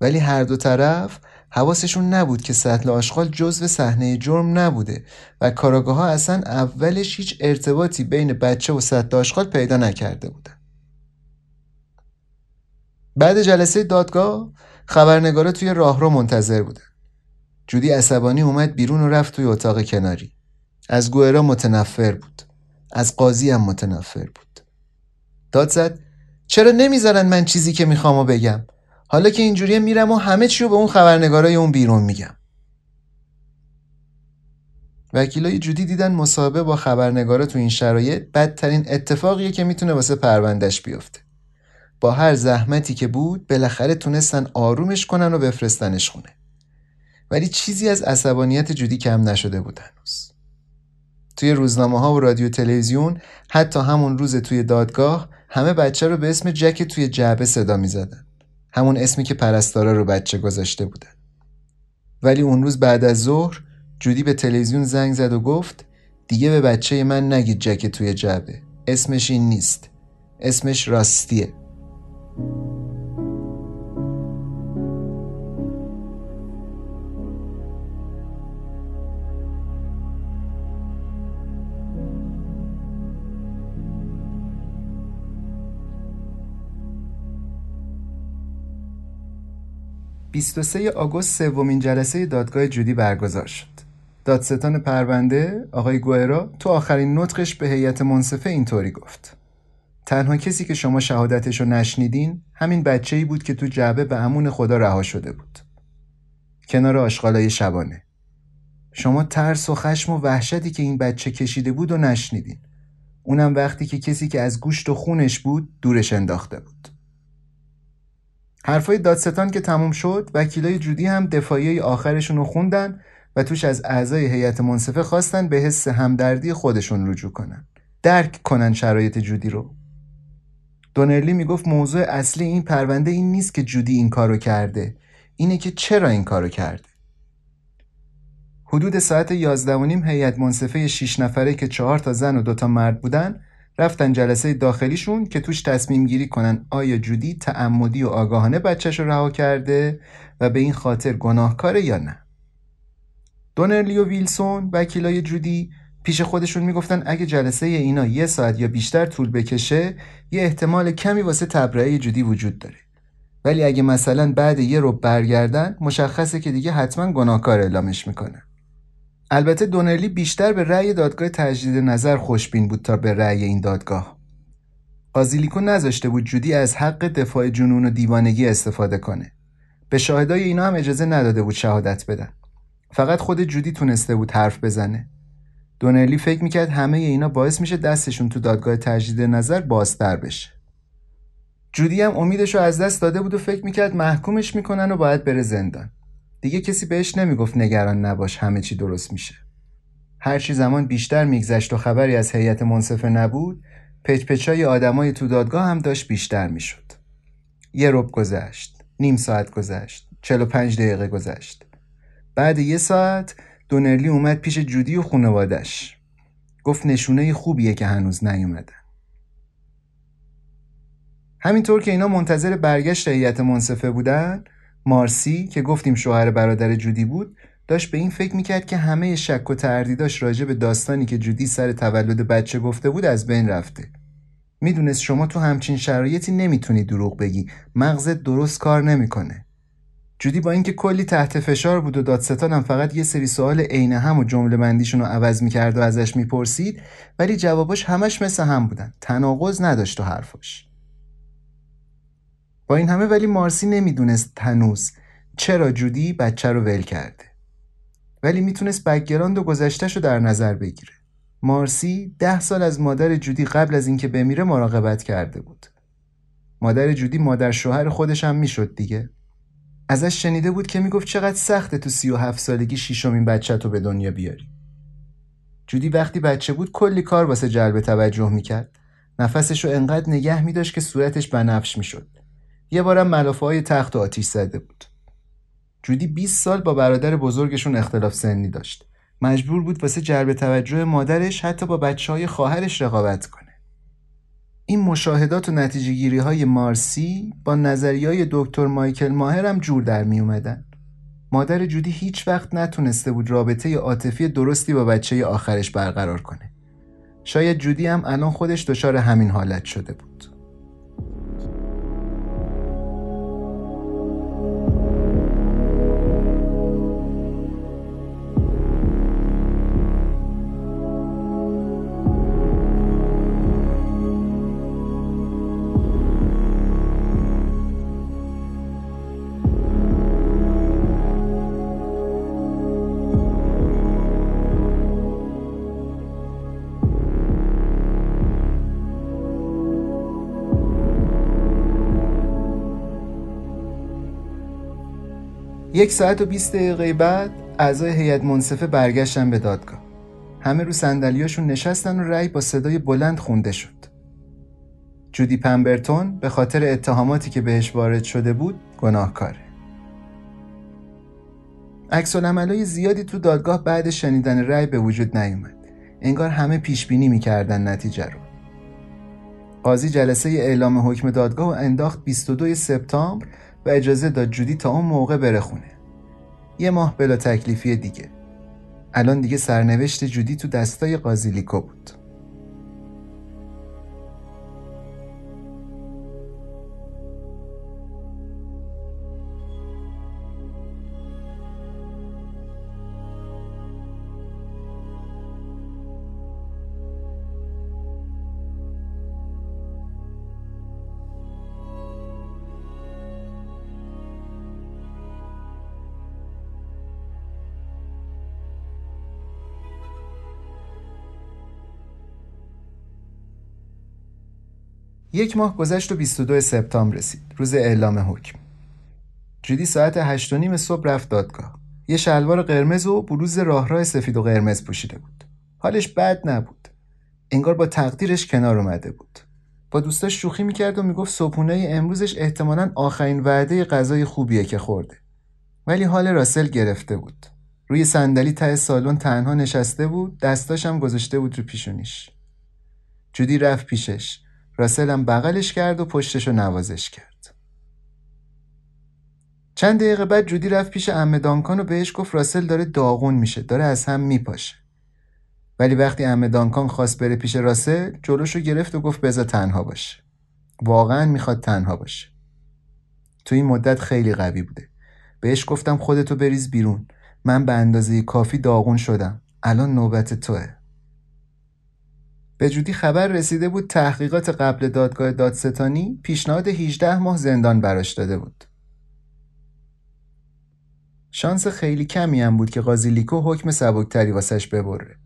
[0.00, 1.18] ولی هر دو طرف
[1.50, 5.04] حواسشون نبود که سطل آشغال جزو صحنه جرم نبوده
[5.40, 10.57] و کاراگاه ها اصلا اولش هیچ ارتباطی بین بچه و سطل آشغال پیدا نکرده بودن.
[13.18, 14.52] بعد جلسه دادگاه
[14.86, 16.82] خبرنگارا توی راهرو منتظر بودن.
[17.66, 20.32] جودی عصبانی اومد بیرون و رفت توی اتاق کناری.
[20.88, 22.42] از گوهرا متنفر بود.
[22.92, 24.60] از قاضی هم متنفر بود.
[25.52, 25.98] داد زد
[26.46, 28.64] چرا نمی‌ذارن من چیزی که میخوامو بگم؟
[29.08, 32.34] حالا که اینجوریه میرم و همه چی رو به اون خبرنگارای اون بیرون میگم.
[35.12, 40.80] وکیلای جودی دیدن مصاحبه با خبرنگارا تو این شرایط بدترین اتفاقیه که می‌تونه واسه پروندهش
[40.80, 41.20] بیفته.
[42.00, 46.34] با هر زحمتی که بود بالاخره تونستن آرومش کنن و بفرستنش خونه.
[47.30, 50.32] ولی چیزی از عصبانیت جودی کم نشده بود هنوز.
[51.36, 56.30] توی روزنامه ها و رادیو تلویزیون حتی همون روز توی دادگاه همه بچه رو به
[56.30, 58.26] اسم جک توی جعبه صدا می زدن.
[58.72, 61.10] همون اسمی که پرستارا رو بچه گذاشته بودن.
[62.22, 63.62] ولی اون روز بعد از ظهر
[64.00, 65.84] جودی به تلویزیون زنگ زد و گفت
[66.28, 68.62] دیگه به بچه من نگید جک توی جعبه.
[68.86, 69.90] اسمش این نیست.
[70.40, 71.52] اسمش راستیه.
[90.38, 93.66] 23 آگوست سومین جلسه دادگاه جودی برگزار شد.
[94.24, 99.37] دادستان پرونده آقای گوئرا تو آخرین نطقش به هیئت منصفه اینطوری گفت.
[100.08, 104.16] تنها کسی که شما شهادتش رو نشنیدین همین بچه ای بود که تو جعبه به
[104.16, 105.58] امون خدا رها شده بود.
[106.68, 108.02] کنار آشغالای شبانه.
[108.92, 112.58] شما ترس و خشم و وحشتی که این بچه کشیده بود و نشنیدین.
[113.22, 116.88] اونم وقتی که کسی که از گوشت و خونش بود دورش انداخته بود.
[118.64, 123.00] حرفای دادستان که تموم شد وکیلای جودی هم دفاعی آخرشون رو خوندن
[123.36, 127.66] و توش از اعضای هیئت منصفه خواستن به حس همدردی خودشون رجوع کنن
[128.02, 129.77] درک کنن شرایط جودی رو
[130.94, 134.96] دونرلی می‌گفت موضوع اصلی این پرونده این نیست که جودی این کارو کرده
[135.36, 136.88] اینه که چرا این کارو کرده.
[138.64, 142.66] حدود ساعت یازده و نیم هیئت منصفه 6 نفره که چهار تا زن و دوتا
[142.66, 143.40] مرد بودن
[143.78, 149.30] رفتن جلسه داخلیشون که توش تصمیم گیری کنن آیا جودی تعمدی و آگاهانه بچهش رها
[149.30, 150.00] کرده
[150.40, 152.18] و به این خاطر گناهکاره یا نه.
[153.56, 155.70] دونرلی و ویلسون وکیلای جودی
[156.08, 159.94] پیش خودشون می‌گفتن اگه جلسه اینا یه ساعت یا بیشتر طول بکشه
[160.30, 162.76] یه احتمال کمی واسه تبرئه جودی وجود داره
[163.44, 168.42] ولی اگه مثلا بعد یه رو برگردن مشخصه که دیگه حتما گناهکار اعلامش می‌کنن
[169.30, 174.18] البته دونرلی بیشتر به رأی دادگاه تجدید نظر خوشبین بود تا به رأی این دادگاه.
[175.12, 179.32] قاضیلیکو نذاشته بود جودی از حق دفاع جنون و دیوانگی استفاده کنه.
[179.88, 182.28] به شاهدای اینا هم اجازه نداده بود شهادت بدن.
[182.92, 185.08] فقط خود جودی تونسته بود حرف بزنه.
[185.80, 190.48] دونرلی فکر می‌کرد همه اینا باعث میشه دستشون تو دادگاه تجدید نظر بازتر بشه.
[191.72, 195.24] جودی هم امیدش رو از دست داده بود و فکر می‌کرد محکومش می‌کنن و باید
[195.24, 195.90] بره زندان.
[196.40, 199.34] دیگه کسی بهش نمی‌گفت نگران نباش همه چی درست میشه
[200.18, 203.62] هرچی زمان بیشتر میگذشت و خبری از هیئت منصفه نبود
[204.04, 206.92] پچپچای آدمای تو دادگاه هم داشت بیشتر می‌شد
[207.72, 211.64] یه رب گذشت نیم ساعت گذشت چلو پنج دقیقه گذشت
[212.34, 213.34] بعد یه ساعت
[213.68, 215.96] دونرلی اومد پیش جودی و خونوادش
[216.64, 218.72] گفت نشونه خوبیه که هنوز نیومدن
[221.40, 224.44] همینطور که اینا منتظر برگشت هیئت منصفه بودن
[224.86, 227.36] مارسی که گفتیم شوهر برادر جودی بود
[227.68, 231.46] داشت به این فکر می‌کرد که همه شک و تردیداش راجع به داستانی که جودی
[231.46, 233.90] سر تولد بچه گفته بود از بین رفته.
[234.60, 237.46] می‌دونست شما تو همچین شرایطی نمی‌تونی دروغ بگی.
[237.74, 239.44] مغزت درست کار نمی‌کنه.
[240.18, 244.18] جودی با اینکه کلی تحت فشار بود و دادستانم فقط یه سری سوال عین هم
[244.18, 246.82] و جمله بندیشون رو عوض می‌کرد و ازش می‌پرسید
[247.18, 248.94] ولی جواباش همش مثل هم بودن.
[249.00, 250.68] تناقض نداشت و حرفاش.
[252.66, 254.92] با این همه ولی مارسی نمی‌دونست هنوز
[255.36, 257.24] چرا جودی بچه رو ول کرده.
[258.22, 260.92] ولی می‌تونست background و گذشتش رو در نظر بگیره.
[261.42, 265.66] مارسی ده سال از مادر جودی قبل از اینکه بمیره مراقبت کرده بود.
[266.60, 269.10] مادر جودی مادر شوهر خودش هم می‌شد دیگه.
[269.88, 273.68] ازش شنیده بود که می‌گفت چقدر سخته تو سی و هفت سالگی شیشمین بچه تو
[273.68, 274.48] به دنیا بیاری.
[275.66, 278.78] جودی وقتی بچه بود کلی کار واسه جلب توجه می‌کرد.
[279.18, 282.08] نفسش رو انقدر نگه میداشت که صورتش بنفش می‌شد.
[282.70, 284.84] یه بارم ملافه های تخت و آتیش زده بود.
[285.82, 288.84] جودی 20 سال با برادر بزرگشون اختلاف سنی داشت.
[289.22, 293.47] مجبور بود واسه جلب توجه مادرش حتی با بچه های خواهرش رقابت کنه.
[294.70, 299.82] این مشاهدات و نتیجه گیری های مارسی با نظری های دکتر مایکل ماهر هم جور
[299.82, 300.64] در می اومدن.
[301.32, 306.50] مادر جودی هیچ وقت نتونسته بود رابطه عاطفی درستی با بچه آخرش برقرار کنه.
[307.24, 310.24] شاید جودی هم الان خودش دچار همین حالت شده بود.
[345.78, 349.78] یک ساعت و 20 دقیقه بعد اعضای هیئت منصفه برگشتن به دادگاه.
[350.40, 353.74] همه رو صندلیاشون نشستن و رأی با صدای بلند خونده شد.
[355.12, 359.38] جودی پمبرتون به خاطر اتهاماتی که بهش وارد شده بود گناهکاره.
[361.92, 362.16] عکس
[362.64, 365.54] زیادی تو دادگاه بعد شنیدن رأی به وجود نیومد.
[366.02, 368.18] انگار همه پیش بینی می‌کردن نتیجه رو.
[369.62, 373.26] قاضی جلسه اعلام حکم دادگاه و انداخت 22 سپتامبر
[373.68, 375.70] و اجازه داد جودی تا اون موقع بره خونه.
[376.58, 378.10] یه ماه بلا تکلیفی دیگه.
[378.94, 381.90] الان دیگه سرنوشت جودی تو دستای قاضی لیکو بود.
[415.18, 417.22] یک ماه گذشت و 22 سپتامبر رسید.
[417.36, 418.38] روز اعلام حکم.
[419.42, 421.58] جودی ساعت هشت و نیم صبح رفت دادگاه.
[421.88, 425.24] یه شلوار قرمز و بروز راه سفید و قرمز پوشیده بود.
[425.58, 426.68] حالش بد نبود.
[427.30, 429.18] انگار با تقدیرش کنار اومده بود.
[429.70, 434.96] با دوستاش شوخی می‌کرد و می‌گفت صبحونه امروزش احتمالا آخرین وعده غذای خوبیه که خورده.
[435.66, 437.26] ولی حال راسل گرفته بود.
[437.68, 442.10] روی صندلی ته سالن تنها نشسته بود دستاشم گذاشته بود رو پیشونیش.
[443.12, 444.20] جودی رفت پیشش.
[444.58, 447.34] راسل هم بغلش کرد و پشتش رو نوازش کرد.
[449.54, 453.42] چند دقیقه بعد جودی رفت پیش امه دانکان و بهش گفت راسل داره داغون میشه
[453.42, 454.54] داره از هم میپاشه.
[455.58, 459.62] ولی وقتی امه دانکان خواست بره پیش راسل جلوش رو گرفت و گفت بذار تنها
[459.62, 460.02] باشه.
[460.62, 462.08] واقعا می‌خواد تنها باشه.
[463.24, 464.68] تو این مدت خیلی قوی بوده.
[465.20, 466.86] بهش گفتم خودتو بریز بیرون.
[467.24, 469.20] من به اندازه کافی داغون شدم.
[469.42, 470.57] الان نوبت توه.
[472.38, 478.18] به جودی خبر رسیده بود تحقیقات قبل دادگاه دادستانی پیشنهاد 18 ماه زندان براش داده
[478.18, 478.44] بود.
[481.10, 484.96] شانس خیلی کمی هم بود که قاضی لیکو حکم سبکتری واسش ببره.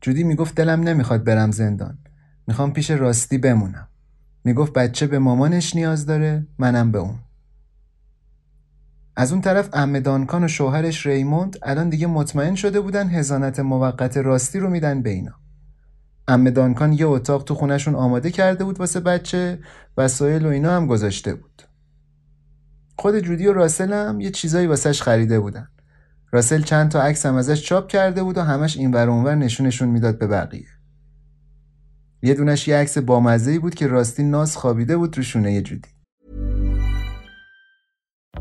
[0.00, 1.98] جودی می‌گفت دلم نمی‌خواد برم زندان.
[2.46, 3.88] می‌خوام پیش راستی بمونم.
[4.44, 7.18] می‌گفت بچه به مامانش نیاز داره منم به اون.
[9.16, 14.16] از اون طرف امه دانکان و شوهرش ریموند الان دیگه مطمئن شده بودن هزانت موقت
[14.16, 15.41] راستی رو میدن به اینا.
[16.28, 19.58] امه دانکان یه اتاق تو خونشون آماده کرده بود واسه بچه
[19.96, 21.62] وسایل و اینا هم گذاشته بود.
[22.98, 25.68] خود جودی و راسل هم یه چیزایی واسش خریده بودن.
[26.32, 29.88] راسل چند تا عکس هم ازش چاپ کرده بود و همش این ور اونور نشونشون
[29.88, 30.66] می‌داد به بقیه.
[32.22, 35.91] یه دونش یه عکس بامزه‌ای بود که راستی ناز خوابیده بود رو شونه جودی.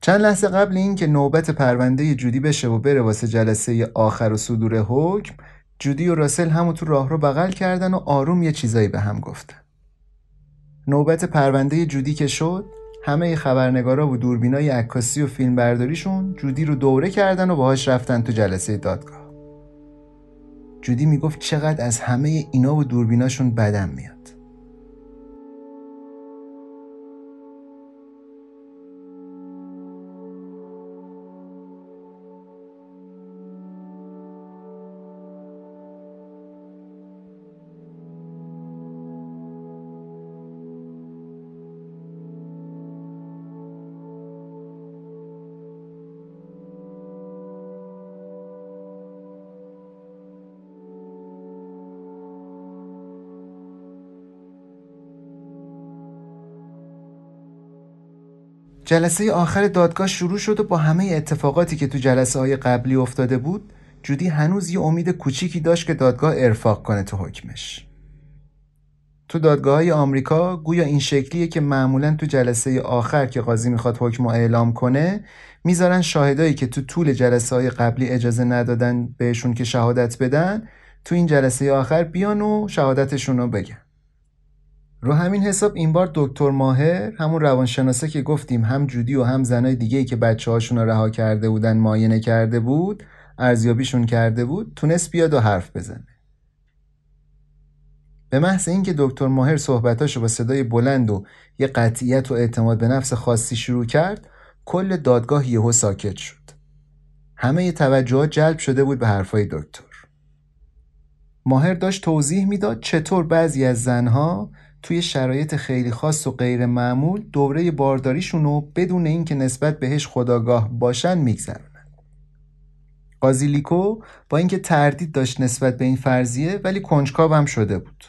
[0.00, 4.78] چند لحظه قبل اینکه نوبت پرونده جودی بشه و بره واسه جلسه آخر و صدور
[4.78, 5.34] حکم
[5.78, 9.20] جودی و راسل همو تو راه رو بغل کردن و آروم یه چیزایی به هم
[9.20, 9.56] گفتن
[10.86, 12.64] نوبت پرونده جودی که شد
[13.04, 18.22] همه خبرنگارا و دوربینای عکاسی و فیلم برداریشون جودی رو دوره کردن و باهاش رفتن
[18.22, 19.26] تو جلسه دادگاه.
[20.82, 24.15] جودی می‌گفت چقدر از همه اینا و دوربیناشون بدم میاد.
[58.96, 63.38] جلسه آخر دادگاه شروع شد و با همه اتفاقاتی که تو جلسه های قبلی افتاده
[63.38, 63.72] بود
[64.02, 67.86] جودی هنوز یه امید کوچیکی داشت که دادگاه ارفاق کنه تو حکمش.
[69.28, 73.96] تو دادگاه های آمریکا گویا این شکلیه که معمولا تو جلسه آخر که قاضی می‌خواد
[74.00, 75.24] حکم اعلام کنه
[75.64, 80.68] می‌ذارن شاهدایی که تو طول جلسه های قبلی اجازه ندادن بهشون که شهادت بدن
[81.04, 83.85] تو این جلسه آخر بیان و شهادتشون رو بگن.
[85.00, 89.44] رو همین حساب این بار دکتر ماهر همون روانشناسه که گفتیم هم جودی و هم
[89.44, 93.04] زنای دیگه ای که بچه هاشون رها کرده بودن ماینه کرده بود
[93.38, 96.06] ارزیابیشون کرده بود تونست بیاد و حرف بزنه.
[98.30, 101.24] به محض اینکه دکتر ماهر صحبتاشو با صدای بلند و
[101.58, 104.28] یه قطعیت و اعتماد به نفس خاصی شروع کرد
[104.64, 106.50] کل دادگاه یهو ساکت شد.
[107.36, 109.82] همه توجهات جلب شده بود به حرفای دکتر.
[111.46, 114.50] ماهر داشت توضیح می‌داد چطور بعضی از زنها
[114.86, 120.68] توی شرایط خیلی خاص و غیر معمول دوره بارداریشون رو بدون اینکه نسبت بهش خداگاه
[120.68, 121.86] باشن میگذرونن.
[123.20, 128.04] قاضی لیکو با اینکه تردید داشت نسبت به این فرضیه ولی کنجکاو هم شده بود.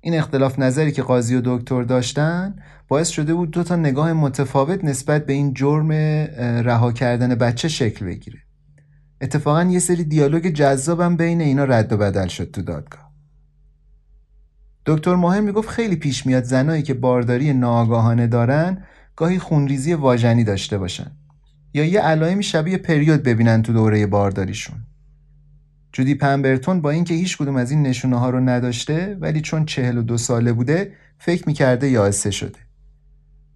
[0.00, 2.56] این اختلاف نظری که قاضی و دکتر داشتن
[2.88, 5.92] باعث شده بود دو تا نگاه متفاوت نسبت به این جرم
[6.62, 8.38] رها کردن بچه شکل بگیره.
[9.20, 13.11] اتفاقا یه سری دیالوگ جذابم بین اینا رد و بدل شد تو دادگاه.
[14.86, 18.84] دکتر ماهر می‌گفت خیلی پیش میاد زنایی که بارداری ناآگاهانه دارن
[19.16, 21.10] گاهی خونریزی واژنی داشته باشن
[21.74, 24.76] یا یه علائمی شبیه پریود ببینن تو دوره بارداریشون.
[25.92, 29.98] جودی پمبرتون با اینکه هیچ کدوم از این نشونه ها رو نداشته ولی چون چهل
[29.98, 32.58] و دو ساله بوده فکر می‌کرده یائسه شده.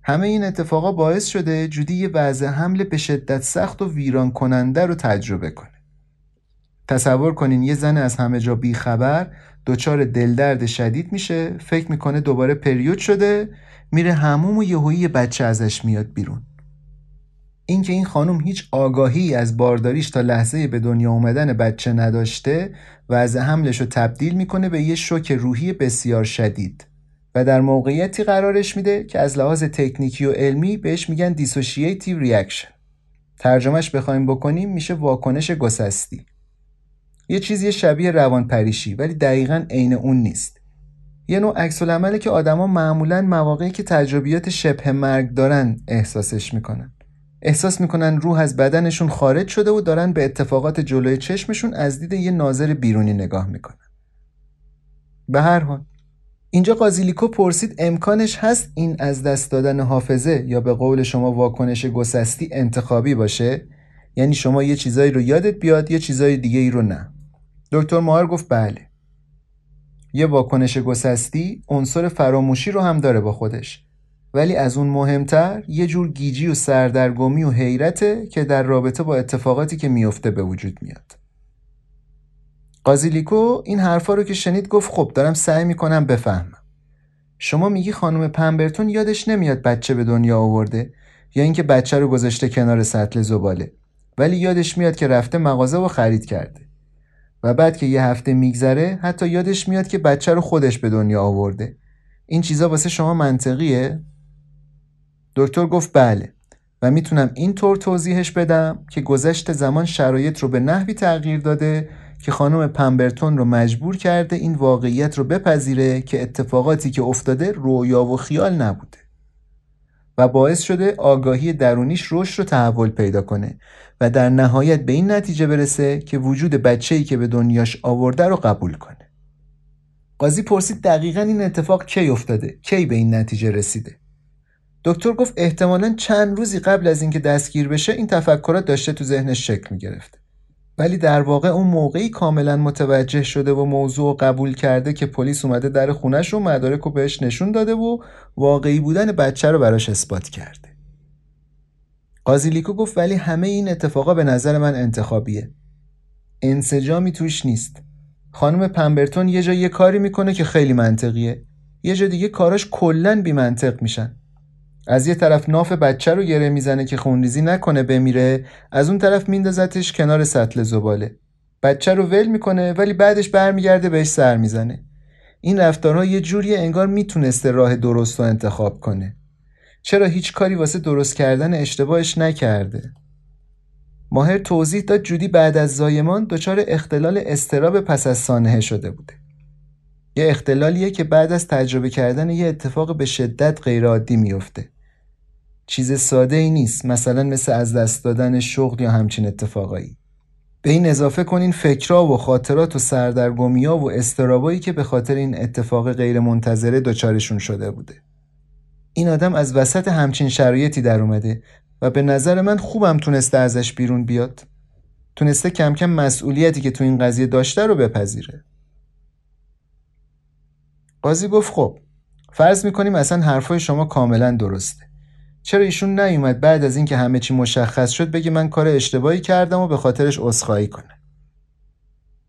[0.03, 4.87] همه این اتفاقا باعث شده جودی یه وضع حمل به شدت سخت و ویران کننده
[4.87, 5.71] رو تجربه کنه.
[6.89, 9.31] تصور کنین یه زن از همه جا بیخبر
[9.67, 13.49] دچار دلدرد شدید میشه فکر می‌کنه دوباره پریود شده
[13.93, 16.43] میره حموم و یهویی بچه ازش میاد بیرون.
[17.67, 22.75] اینکه این خانم هیچ آگاهی از بارداریش تا لحظه به دنیا اومدن بچه نداشته
[23.09, 26.87] و وضع حملش رو تبدیل می‌کنه به یه شوک روحی بسیار شدید
[27.35, 32.69] و در موقعیتی قرارش میده که از لحاظ تکنیکی و علمی بهش میگن dissociative reaction.
[33.39, 36.27] ترجمهش بخوایم بکنیم میشه واکنش گسستی.
[37.29, 40.61] یه چیزی شبیه روان پریشی ولی دقیقا عین اون نیست.
[41.29, 46.93] یه نوع عکس عمله که آدما معمولا مواقعی که تجربیات شبه مرگ دارن احساسش می‌کنن.
[47.43, 52.13] احساس می‌کنن روح از بدنشون خارج شده و دارن به اتفاقات جلوی چشمشون از دید
[52.13, 53.77] یه ناظر بیرونی نگاه می‌کنن.
[55.29, 55.85] به هر حال
[56.51, 61.87] اینجا قازیلیکو پرسید امکانش هست این از دست دادن حافظه یا به قول شما واکنش
[61.87, 63.67] گسستی انتخابی باشه؟
[64.17, 67.13] یعنی شما یه چیزایی رو یادت بیاد یه چیزای دیگه ای رو نه.
[67.81, 68.87] دکتر ماهر گفت بله.
[70.13, 73.85] یه واکنش گسستی عنصر فراموشی رو هم داره با خودش.
[74.35, 79.17] ولی از اون مهمتر یه جور گیجی و سردرگمی و حیرته که در رابطه با
[79.17, 81.19] اتفاقاتی که میفته به وجود میاد.
[82.85, 86.59] قازیلیکو این حرفا رو که شنید گفت خب دارم سعی می‌کنم بفهمم.
[87.39, 90.93] شما میگی خانم پمبرتون یادش نمیاد بچه به دنیا آورده
[91.35, 93.73] یا اینکه بچه رو گذاشته کنار سطل زباله.
[94.19, 96.66] ولی یادش میاد که رفته مغازه و خرید کرده.
[97.43, 101.23] و بعد که یه هفته میگذره حتی یادش میاد که بچه رو خودش به دنیا
[101.23, 101.77] آورده
[102.27, 104.01] این چیزا واسه شما منطقیه؟
[105.37, 106.33] دکتر گفت بله
[106.83, 111.89] و می‌تونم اینطور توضیحش بدم که گذشت زمان شرایط رو به نحوی تغییر داده
[112.23, 118.05] که خانم پمبرتون رو مجبور کرده این واقعیت رو بپذیره که اتفاقاتی که افتاده رویا
[118.05, 118.99] و خیال نبوده
[120.19, 123.59] و باعث شده آگاهی درونیش رشد رو تحول پیدا کنه
[124.01, 128.37] و در نهایت به این نتیجه برسه که وجود بچه‌ای که به دنیاش آورده رو
[128.37, 129.11] قبول کنه.
[130.19, 133.97] قاضی پرسید دقیقا این اتفاق کی افتاده؟ کی به این نتیجه رسیده؟
[134.85, 139.47] دکتر گفت احتمالا چند روزی قبل از اینکه دستگیر بشه این تفکرات داشته تو ذهنش
[139.47, 140.19] شکل می گرفته.
[140.79, 145.69] ولی در واقع اون موقعی کاملا متوجه شده و موضوع قبول کرده که پلیس اومده
[145.69, 147.99] در خونش رو مدارک رو بهش نشون داده و
[148.37, 150.69] واقعی بودن بچه رو براش اثبات کرده.
[152.25, 155.51] قاضی لیکو گفت ولی همه این اتفاقا به نظر من انتخابیه.
[156.43, 157.83] انسجامی توش نیست.
[158.33, 161.45] خانم پمبرتون یه جا یه کاری می‌کنه که خیلی منطقیه.
[161.83, 164.17] یه جا دیگه کاراش کلا بی منطق میشن.
[164.87, 169.29] از یه طرف ناف بچه رو گره می‌زنه که خونریزی نکنه بمیره از اون طرف
[169.29, 171.17] میندازتش کنار سطل زباله.
[171.63, 174.85] بچه رو ول می‌کنه ولی بعدش برمیگرده بهش سر می‌زنه.
[175.41, 179.17] این رفتارها یه جوری انگار می‌تونسته راه درست رو انتخاب کنه.
[179.83, 182.93] چرا هیچ کاری واسه درست کردن اشتباهش نکرده؟
[184.11, 189.15] ماهر توضیح داد جودی بعد از زایمان دچار اختلال استراب پس از سانحه شده بوده.
[190.17, 194.69] یه اختلالیه که بعد از تجربه کردن یه اتفاق به شدت غیرعادی میفته
[195.67, 199.97] چیز ساده ای نیست مثلا مثل از دست دادن شغل یا همچین اتفاقایی.
[200.63, 205.43] به این اضافه کنین فکرها و خاطرات و سردرگمیا و استرابایی که به خاطر این
[205.43, 207.95] اتفاق غیر منتظره دچارشون شده بوده.
[208.93, 211.43] این آدم از وسط همچین شرایطی در اومده
[211.83, 214.47] و به نظر من خوبم تونسته ازش بیرون بیاد.
[215.17, 218.45] تونسته کم کم مسئولیتی که تو این قضیه داشته رو بپذیره.
[221.03, 221.79] قاضی گفت خب
[222.33, 224.96] فرض می‌کنیم اصلا حرفای شما کاملا درسته.
[225.47, 229.61] چرا ایشون نیومد بعد از اینکه همه چی مشخص شد بگه من کار اشتباهی کردم
[229.61, 231.01] و به خاطرش عذرخواهی کنه.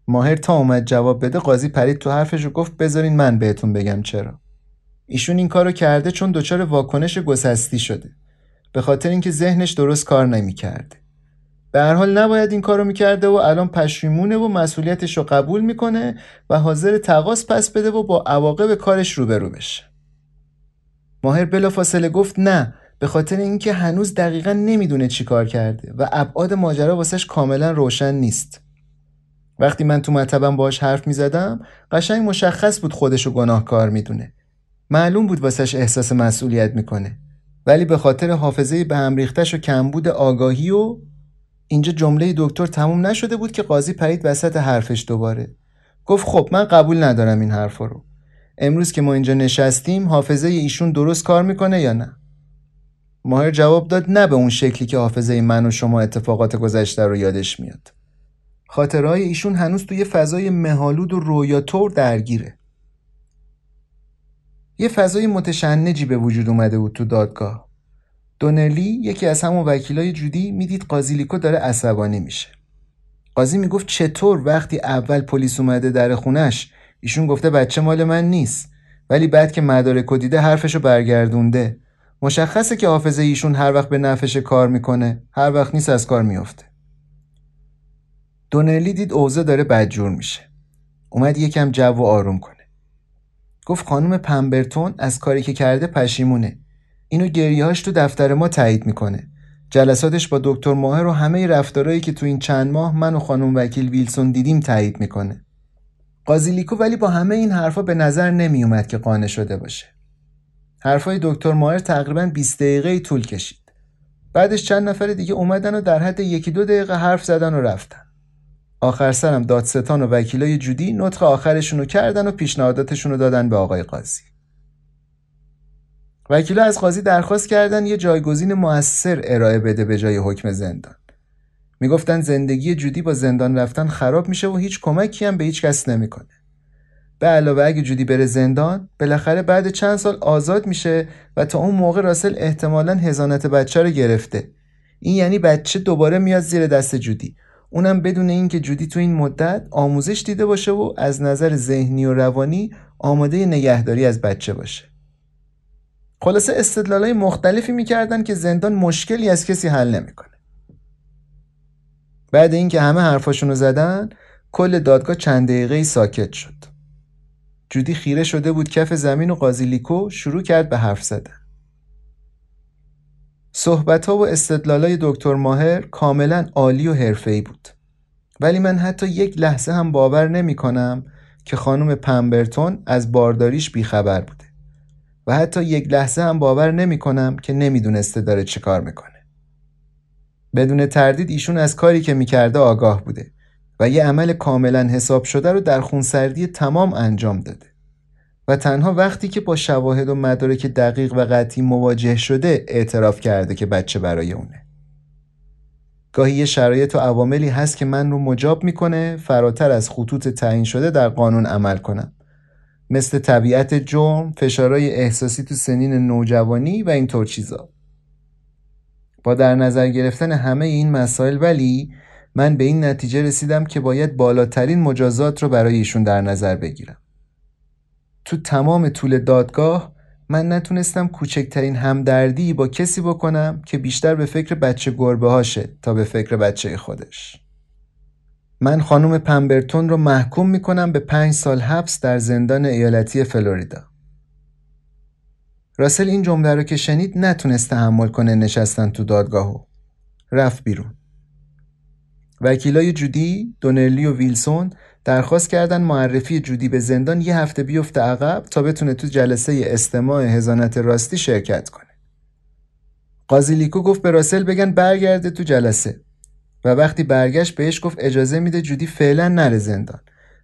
[0.07, 4.01] ماهر تا اومد جواب بده قاضی پرید تو حرفش و گفت بذارین من بهتون بگم
[4.01, 4.39] چرا.
[5.05, 8.09] ایشون این کارو کرده چون دچار واکنش گسستی شده.
[8.74, 10.97] به خاطر اینکه ذهنش درست کار نمی‌کرده
[11.72, 16.15] به هر حال نباید این کارو می‌کرده و الان پشیمونه و مسئولیتش رو قبول می‌کنه
[16.49, 19.84] و حاضر تقاس پس بده و با عواقب کارش روبرو بشه.
[21.24, 26.53] ماهر بلافاصله گفت نه به خاطر اینکه هنوز دقیقا نمی‌دونه چی کار کرده و ابعاد
[26.53, 28.61] ماجرا واسش کاملا روشن نیست.
[29.59, 31.59] وقتی من تو مطبم باش حرف می‌زدم
[31.91, 34.33] قشنگ مشخص بود خودشو گناهکار می‌دونه.
[34.89, 37.17] معلوم بود واسش احساس مسئولیت می‌کنه.
[37.65, 40.97] ولی به خاطر حافظه به هم ریختش و کمبود آگاهی و
[41.67, 45.55] اینجا جمله دکتر تموم نشده بود که قاضی پرید وسط حرفش دوباره.
[46.05, 48.05] گفت خب من قبول ندارم این حرف رو.
[48.57, 52.16] امروز که ما اینجا نشستیم حافظه ایشون درست کار می‌کنه یا نه؟
[53.28, 57.15] ماهر جواب داد نه به اون شکلی که حافظه من و شما اتفاقات گذشته رو
[57.15, 57.93] یادش میاد.
[58.67, 62.57] خاطرهای ایشون هنوز توی فضای مهالود و رویاتور درگیره.
[64.78, 67.69] یه فضای متشنجی به وجود اومده بود تو دادگاه.
[68.39, 72.47] دونلی یکی از همون وکیلای جودی می‌دید قاضی لیکو داره عصبانی میشه.
[73.36, 78.69] قاضی می‌گفت چطور وقتی اول پلیس اومده در خونش ایشون گفته بچه مال من نیست
[79.09, 81.80] ولی بعد که مدارکو دیده حرفشو برگردونده.
[82.22, 86.24] مشخصه که حافظه ایشون هر وقت به نفش کار می‌کنه هر وقت نیست از کار
[86.24, 86.65] میافته.
[88.51, 90.41] دونلی دید اوضاع داره بدجور میشه.
[91.09, 92.55] اومد یکم جو و آروم کنه.
[93.65, 96.59] گفت خانم پمبرتون از کاری که کرده پشیمونه.
[97.07, 99.28] اینو گریهاش تو دفتر ما تایید می‌کنه.
[99.70, 103.55] جلساتش با دکتر ماهر و همه رفتارهایی که تو این چند ماه من و خانم
[103.55, 105.45] وکیل ویلسون دیدیم تایید می‌کنه.
[106.26, 109.86] قاضی لیکو ولی با همه این حرفا به نظر نمیومد که قانع شده باشه.
[110.80, 113.71] حرفای دکتر ماهر تقریبا 20 دقیقه طول کشید.
[114.34, 118.01] بعدش چند نفر دیگه اومدن و در حد یکی دو دقیقه حرف زدن و رفتن.
[118.82, 124.21] آخر سرم دادستان و وکیلای جودی نطق آخرشونو کردن و پیشنهاداتشونو دادن به آقای قاضی.
[126.30, 130.95] وکیلا از قاضی درخواست کردن یه جایگزین موثر ارائه بده به جای حکم زندان.
[131.80, 135.89] می‌گفتن زندگی جودی با زندان رفتن خراب میشه و هیچ کمکی هم به هیچ کس
[135.89, 136.36] نمی‌کنه.
[137.20, 141.07] به علاوه اگه جودی بره زندان بالاخره بعد چند سال آزاد میشه
[141.38, 144.51] و تا اون موقع راسل احتمالا هزانت بچه رو گرفته.
[144.99, 147.36] این یعنی بچه دوباره میاد زیر دست جودی.
[147.70, 152.13] اونم بدون اینکه جودی تو این مدت آموزش دیده باشه و از نظر ذهنی و
[152.13, 154.84] روانی آماده نگهداری از بچه باشه.
[156.22, 160.30] خلاصه استدلالای مختلفی می‌کردن که زندان مشکلی از کسی حل نمی‌کنه.
[162.32, 164.09] بعد اینکه همه حرفاشونو زدن
[164.51, 166.57] کل دادگاه چند دقیقه ساکت شد.
[167.70, 171.34] جودی خیره شده بود کف زمین و قاضی لیکو شروع کرد به حرف زدن.
[173.51, 177.68] صحبت و استدلالای دکتر ماهر کاملا عالی و حرفه‌ای بود.
[178.39, 181.05] ولی من حتی یک لحظه هم باور نمی کنم
[181.45, 184.45] که خانم پمبرتون از بارداریش بیخبر بوده.
[185.28, 189.26] و حتی یک لحظه هم باور نمی کنم که نمی‌دونسته داره چه کار می‌کنه.
[190.55, 193.32] بدون تردید ایشون از کاری که می‌کرده آگاه بوده.
[193.80, 197.65] و یه عمل کاملا حساب شده رو در خونسردی تمام انجام داده.
[198.47, 203.55] و تنها وقتی که با شواهد و مدارک دقیق و قطعی مواجه شده اعتراف کرده
[203.55, 204.65] که بچه برای اونه.
[206.13, 210.63] گاهی یه شرایط و عواملی هست که من رو مجاب می‌کنه فراتر از خطوط تعیین
[210.63, 212.13] شده در قانون عمل کنم.
[212.89, 217.69] مثل طبیعت جرم، فشارهای احساسی تو سنین نوجوانی و اینطور چیزا.
[219.23, 221.93] با در نظر گرفتن همه این مسائل ولی
[222.38, 226.97] من به این نتیجه رسیدم که باید بالاترین مجازات رو برای ایشون در نظر بگیرم.
[228.25, 229.95] تو تمام طول دادگاه
[230.29, 235.93] من نتونستم کوچکترین همدردی با کسی بکنم که بیشتر به فکر بچه گربه هاشه تا
[235.93, 237.41] به فکر بچه خودش.
[238.61, 243.83] من خانم پمبرتون رو محکوم می‌کنم به پنج سال حبس در زندان ایالتی فلوریدا.
[245.77, 249.63] راسل این جمله رو که شنید نتونست تحمل کنه نشستن تو دادگاهو.
[250.31, 250.96] رفت بیرون.
[252.41, 254.69] وکیلای جودی، دونرلی و ویلسون
[255.05, 260.23] درخواست کردن معرفی جودی به زندان یه هفته بیفته عقب تا بتونه تو جلسه استماع
[260.23, 261.88] هزانت راستی شرکت کنه.
[263.27, 266.01] قاضی لیکو گفت به راسل بگن برگرده تو جلسه.
[266.65, 269.99] و وقتی برگشت بهش گفت اجازه میده جودی فعلا نره زندان.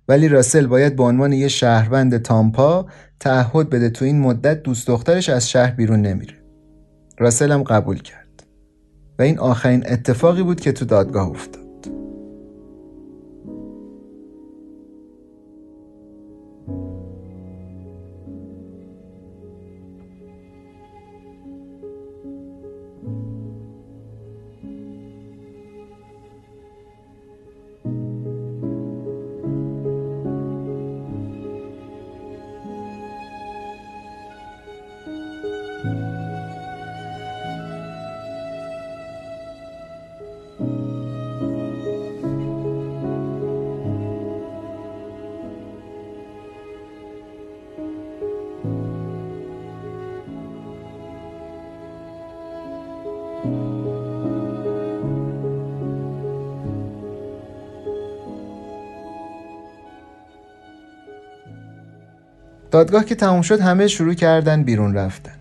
[0.07, 2.87] ولی راسل باید به عنوان یه شهروند تامپا
[3.19, 6.43] تعهد بده تو این مدت دوست دخترش از شهر بیرون نمیره.
[7.17, 8.43] راسل هم قبول کرد.
[9.19, 11.62] و این آخرین اتفاقی بود که تو دادگاه افتاد.
[62.73, 65.35] دادگاه که تموم شد همه شروع کردن بیرون رفتن.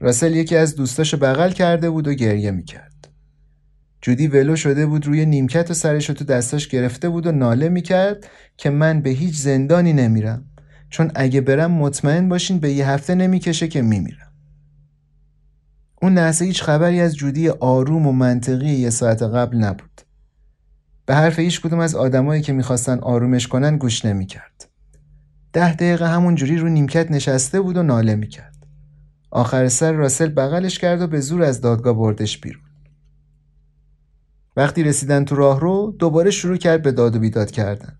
[0.00, 3.08] راسل یکی از دوستاشو بغل کرده بود و گریه می‌کرد.
[4.02, 8.26] جودی ولو شده بود روی نیمکت و سرشو تو دستاش گرفته بود و ناله می‌کرد
[8.56, 10.44] که من به هیچ زندانی نمیرم.
[10.90, 14.32] چون اگه برم مطمئن باشین به یه هفته نمی‌کشه که میمیرم.
[16.02, 20.00] اون لحظه هیچ خبری از جودی آروم و منطقی یه ساعت قبل نبود.
[21.06, 24.67] به حرف هیچ کدوم از آدمایی که می‌خواستن آرومش کنن گوش نمی‌کرد.
[25.52, 28.66] ده دقیقه همون جوری رو نیمکت نشسته بود و ناله می‌کرد.
[29.30, 32.62] آخر سر راسل بغلش کرد و به زور از دادگاه بردش بیرون.
[34.56, 37.98] وقتی رسیدن تو راه رو دوباره شروع کرد به داد و بیداد کردن.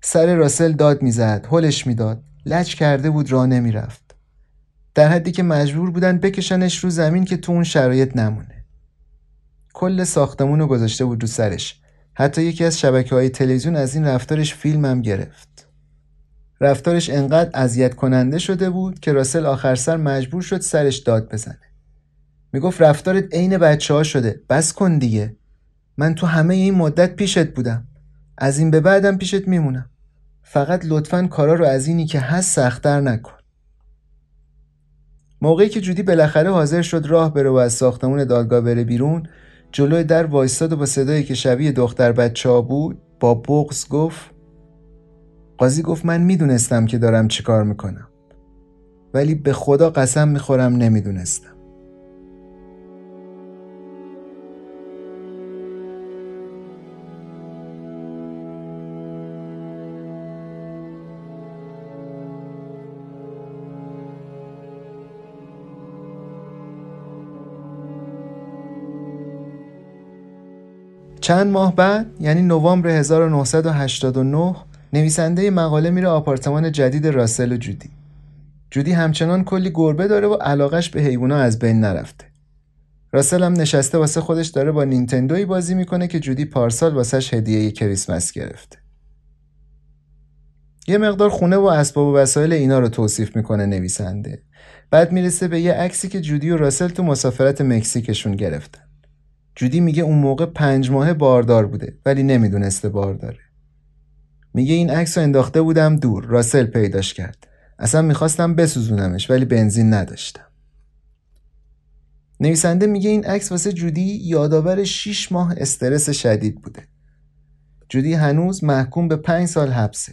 [0.00, 4.14] سر راسل داد می‌زد، هلش می‌داد، لج کرده بود راه نمی‌رفت.
[4.94, 8.64] در حدی که مجبور بودن بکشنش رو زمین که تو اون شرایط نمونه.
[9.74, 11.80] کل ساختمون رو گذاشته بود رو سرش.
[12.14, 15.68] حتی یکی از شبکه های تلویزیون از این رفتارش فیلمم گرفت.
[16.62, 21.58] رفتارش انقدر اذیت کننده شده بود که راسل آخر سر مجبور شد سرش داد بزنه.
[22.52, 24.40] می‌گفت رفتارت عین بچه ها شده.
[24.48, 25.36] بس کن دیگه.
[25.96, 27.86] من تو همه این مدت پیشت بودم.
[28.38, 29.90] از این به بعدم پیشت میمونم.
[30.42, 33.32] فقط لطفا کارا رو از اینی که هست سختتر نکن.
[35.40, 39.28] موقعی که جودی بالاخره حاضر شد راه بره و از ساختمون دادگاه بره بیرون
[39.72, 44.31] جلوی در وایستاد و با صدایی که شبیه دختر بچه ها بود با بغز گفت
[45.58, 48.08] قاضی گفت من می‌دونستم که دارم چیکار می‌کنم.
[49.14, 51.48] ولی به خدا قسم می‌خورم نمی‌دونستم.
[71.20, 74.56] چند ماه بعد یعنی نوامبر 1989
[74.94, 77.90] نویسنده مقاله میره آپارتمان جدید راسل و جودی.
[78.70, 82.26] جودی همچنان کلی گربه داره و علاقش به حیوونا از بین نرفته.
[83.12, 87.70] راسل هم نشسته واسه خودش داره با نینتندوی بازی می‌کنه که جودی پارسال واسش هدیه
[87.70, 88.78] کریسمس گرفته.
[90.88, 94.42] یه مقدار خونه و اسباب و وسایل اینا رو توصیف می‌کنه نویسنده.
[94.90, 98.82] بعد می‌رسه به یه عکسی که جودی و راسل تو مسافرت مکزیکشون گرفتن.
[99.56, 103.38] جودی میگه اون موقع پنج ماه باردار بوده ولی نمی‌دونسته بارداره.
[104.54, 106.24] میگه این عکس رو انداخته بودم دور.
[106.24, 107.46] راسل پیداش کرد.
[107.78, 110.46] اصلا می‌خواستم بسوزونمش ولی بنزین نداشتم.
[112.40, 116.82] نویسنده میگه این عکس واسه جودی یادآور 6 ماه استرس شدید بوده.
[117.88, 120.12] جودی هنوز محکوم به 5 سال حبسه.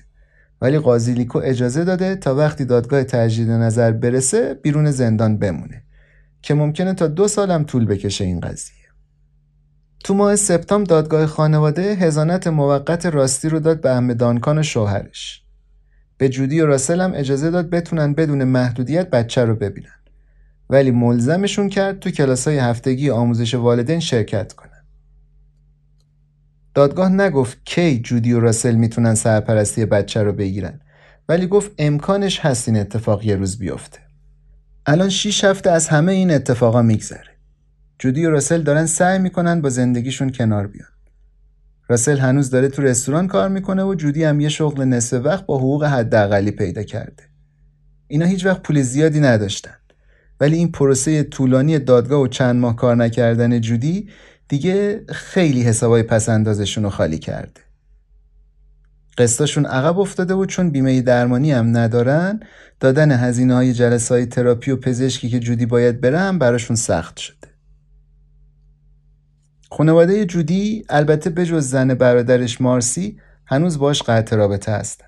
[0.61, 5.83] ولی قاضی لیکو اجازه داده تا وقتی دادگاه تجدید نظر برسه بیرون زندان بمونه
[6.41, 8.78] که ممکنه تا دو سالم طول بکشه این قضیه.
[10.04, 15.43] تو ماه سپتامبر دادگاه خانواده هزانت موقت راستی رو داد به ام دانکان شوهرش.
[16.18, 20.00] به جودی و راسل هم اجازه داد بتونن بدون محدودیت بچه رو ببینن.
[20.70, 24.70] ولی ملزمشون کرد تو کلاسای هفتگی آموزش والدین شرکت کنن.
[26.74, 30.82] دادگاه نگفت کی جودی و راسل می‌تونن سرپرستی بچه رو بگیرن
[31.30, 34.00] ولی گفت امکانش هست این اتفاق یه روز بیفته.
[34.86, 37.38] الان 6 هفته از همه این اتفاقا میگذره.
[38.00, 40.89] جودی و راسل دارن سعی می‌کنن با زندگیشون کنار بیان.
[41.88, 45.58] راسل هنوز داره تو رستوران کار می‌کنه و جودی هم یه شغل نصف وقت با
[45.58, 47.24] حقوق حداقلی پیدا کرده.
[48.08, 49.76] اینا هیچ وقت پول زیادی نداشتن.
[50.39, 54.10] ولی این پروسه طولانی دادگاه و چند ماه کار نکردن جودی
[54.47, 57.62] دیگه خیلی حسابای پس اندازشون رو خالی کرده.
[59.18, 62.39] قسطاشون عقب افتاده و چون بیمه درمانی هم ندارن
[62.80, 67.18] دادن هزینه های جلسه های تراپی و پزشکی که جودی باید بره هم براشون سخت
[67.18, 67.38] شده.
[69.72, 75.05] خانواده جودی البته به جز زن برادرش مارسی هنوز باش قطع رابطه هستن.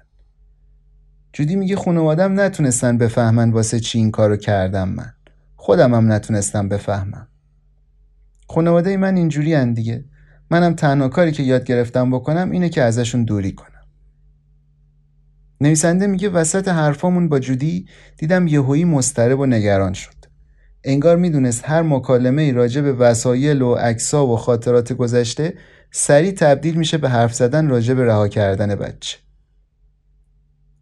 [1.34, 5.14] جودی میگه خانوادم نتونستن بفهمن واسه چی این کارو کردم من.
[5.56, 7.28] خودم هم نتونستم بفهمم.
[8.48, 10.06] خانواده من اینجوری هن دیگه.
[10.50, 13.68] منم تنها کاری که یاد گرفتم بکنم اینه که ازشون دوری کنم.
[15.62, 17.88] نویسنده میگه وسط حرفامون با جودی
[18.18, 20.21] دیدم یهویی مضطرب و نگران شد.
[20.84, 25.54] انگار می‌دونست هر مکالمه ای راجع به وسایل و عکسا و خاطرات گذشته
[25.92, 29.18] سریع تبدیل میشه به حرف زدن راجع به رها کردن بچه.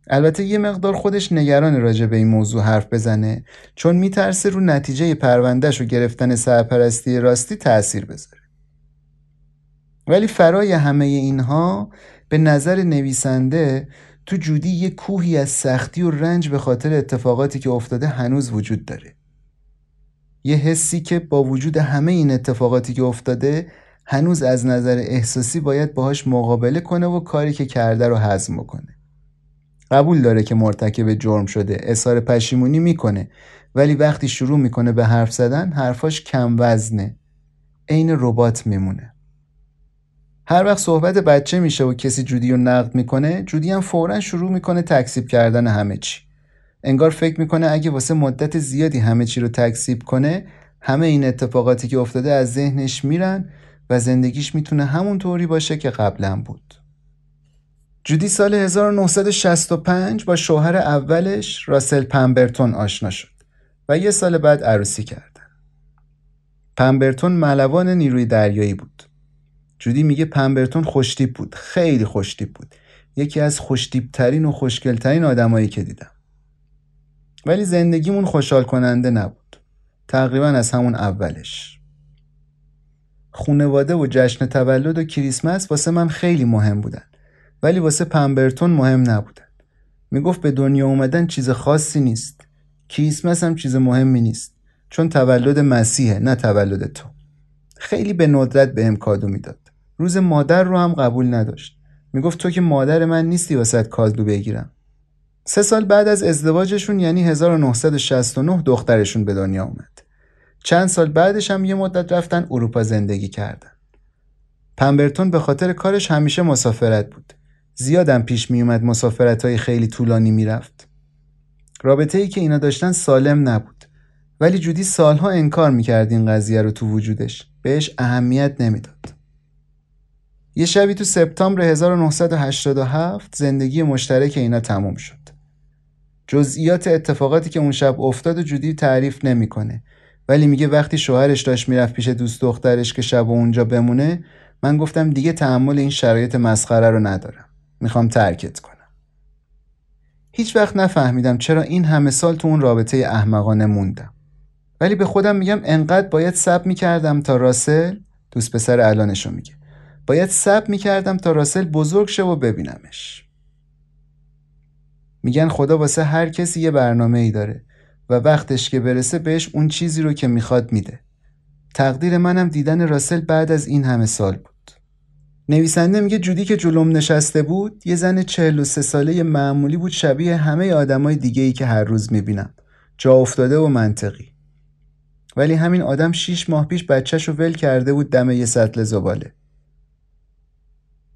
[0.10, 3.44] البته یه مقدار خودش نگران راجع به این موضوع حرف بزنه
[3.76, 8.42] چون میترسه رو نتیجه پروندهش و گرفتن سرپرستی راستی تأثیر بذاره.
[10.08, 11.90] ولی فرای همه اینها
[12.30, 13.88] به نظر نویسنده
[14.26, 18.86] تو جودی یه کوهی از سختی و رنج به خاطر اتفاقاتی که افتاده هنوز وجود
[18.86, 19.19] داره.
[20.44, 23.68] یه حسی که با وجود همه این اتفاقاتی که افتاده
[24.06, 28.96] هنوز از نظر احساسی باید باهاش مقابله کنه و کاری که کرده رو هضم کنه.
[29.92, 33.30] قبول داره که مرتکب جرم شده اظهار پشیمونی می‌کنه
[33.76, 37.16] ولی وقتی شروع می‌کنه به حرف زدن حرفاش کم وزنه.
[37.90, 39.14] عین ربات میمونه.
[40.46, 44.52] هر وقت صحبت بچه میشه و کسی جودی رو نقد می‌کنه جودی هم فورا شروع
[44.52, 46.29] می‌کنه تکسیب کردن همه چی.
[46.84, 50.46] انگار فکر می‌کنه اگه واسه مدت زیادی همه چی رو تکسیب کنه
[50.82, 53.50] همه این اتفاقاتی که افتاده از ذهنش میرن
[53.90, 56.74] و زندگیش می‌تونه همون طوری باشه که قبلا بود
[58.04, 63.40] جودی سال 1965 با شوهر اولش راسل پمبرتون آشنا شد
[63.90, 65.24] و یه سال بعد عروسی کردن.
[66.78, 69.04] پمبرتون ملوان نیروی دریایی بود.
[69.80, 71.56] جودی میگه پمبرتون خوشتیپ بود.
[71.56, 72.76] خیلی خوشتیپ بود.
[73.16, 76.12] یکی از خوشتیپ ترین و خوشگل ترین آدمایی که دیدم.
[77.46, 79.58] ولی زندگیمون خوشحال کننده نبود.
[80.08, 81.80] تقریبا از همون اولش.
[83.32, 87.04] خونواده و جشن تولد و کریسمس واسه من خیلی مهم بودن.
[87.64, 89.44] ولی واسه پمبرتون مهم نبودن.
[90.12, 92.42] می‌گفت به دنیا اومدن چیز خاصی نیست.
[92.90, 94.54] کریسمس هم چیز مهمی نیست.
[94.90, 97.10] چون تولد مسیحه نه تولد تو.
[97.78, 99.60] خیلی به ندرت به کادو می‌داد.
[99.98, 101.78] روز مادر رو هم قبول نداشت.
[102.14, 104.72] می‌گفت تو که مادر من نیستی واسه کادو بگیرم.
[105.52, 110.02] سه سال بعد از ازدواجشون یعنی 1969 دخترشون به دنیا اومد.
[110.64, 113.72] چند سال بعدش هم یه مدت رفتن اروپا زندگی کردن.
[114.78, 117.34] پمبرتون به خاطر کارش همیشه مسافرت بود.
[117.76, 120.88] زیادم پیش می اومد مسافرت های خیلی طولانی می‌رفت.
[121.82, 123.86] رابطه ای که اینا داشتن سالم نبود.
[124.40, 127.48] ولی جودی سالها انکار می‌کرد این قضیه رو تو وجودش.
[127.62, 129.14] بهش اهمیت نمی‌داد.
[130.56, 135.19] یه شبی تو سپتامبر 1987 زندگی مشترک اینا تموم شد.
[136.32, 139.84] جزئیات اتفاقاتی که اون شب افتاد و جودی تعریف نمی‌کنه.
[140.28, 144.24] ولی میگه وقتی شوهرش داشت می‌رفت پیش دوست دخترش که شب و اونجا بمونه
[144.64, 147.46] من گفتم دیگه تحمل این شرایط مسخره رو ندارم.
[147.80, 148.76] می‌خوام ترکت کنم.
[150.32, 154.14] هیچ وقت نفهمیدم چرا این همه سال تو اون رابطه احمقانه موندم.
[154.82, 157.96] ولی به خودم میگم انقدر باید سب می‌کردم تا راسل
[158.32, 159.54] دوست پسر الانشو میگه
[160.08, 163.29] باید سب می‌کردم تا راسل بزرگ شه و ببینمش.
[165.24, 167.64] میگن خدا واسه هر کسی یه برنامه ای داره
[168.10, 171.00] و وقتش که برسه بهش اون چیزی رو که می‌خواد میده.
[171.74, 174.72] تقدیر منم دیدن راسل بعد از این همه سال بود.
[175.50, 180.74] نویسنده میگه جودی که جلوم نشسته بود یه زن 43 ساله معمولی بود شبیه همه
[180.74, 182.54] آدمای دیگه ای که هر روز می‌بینم.
[182.98, 184.34] جا افتاده و منطقی.
[185.38, 189.34] ولی همین آدم شیش ماه پیش بچهش رو ول کرده بود دم یه سطل زباله.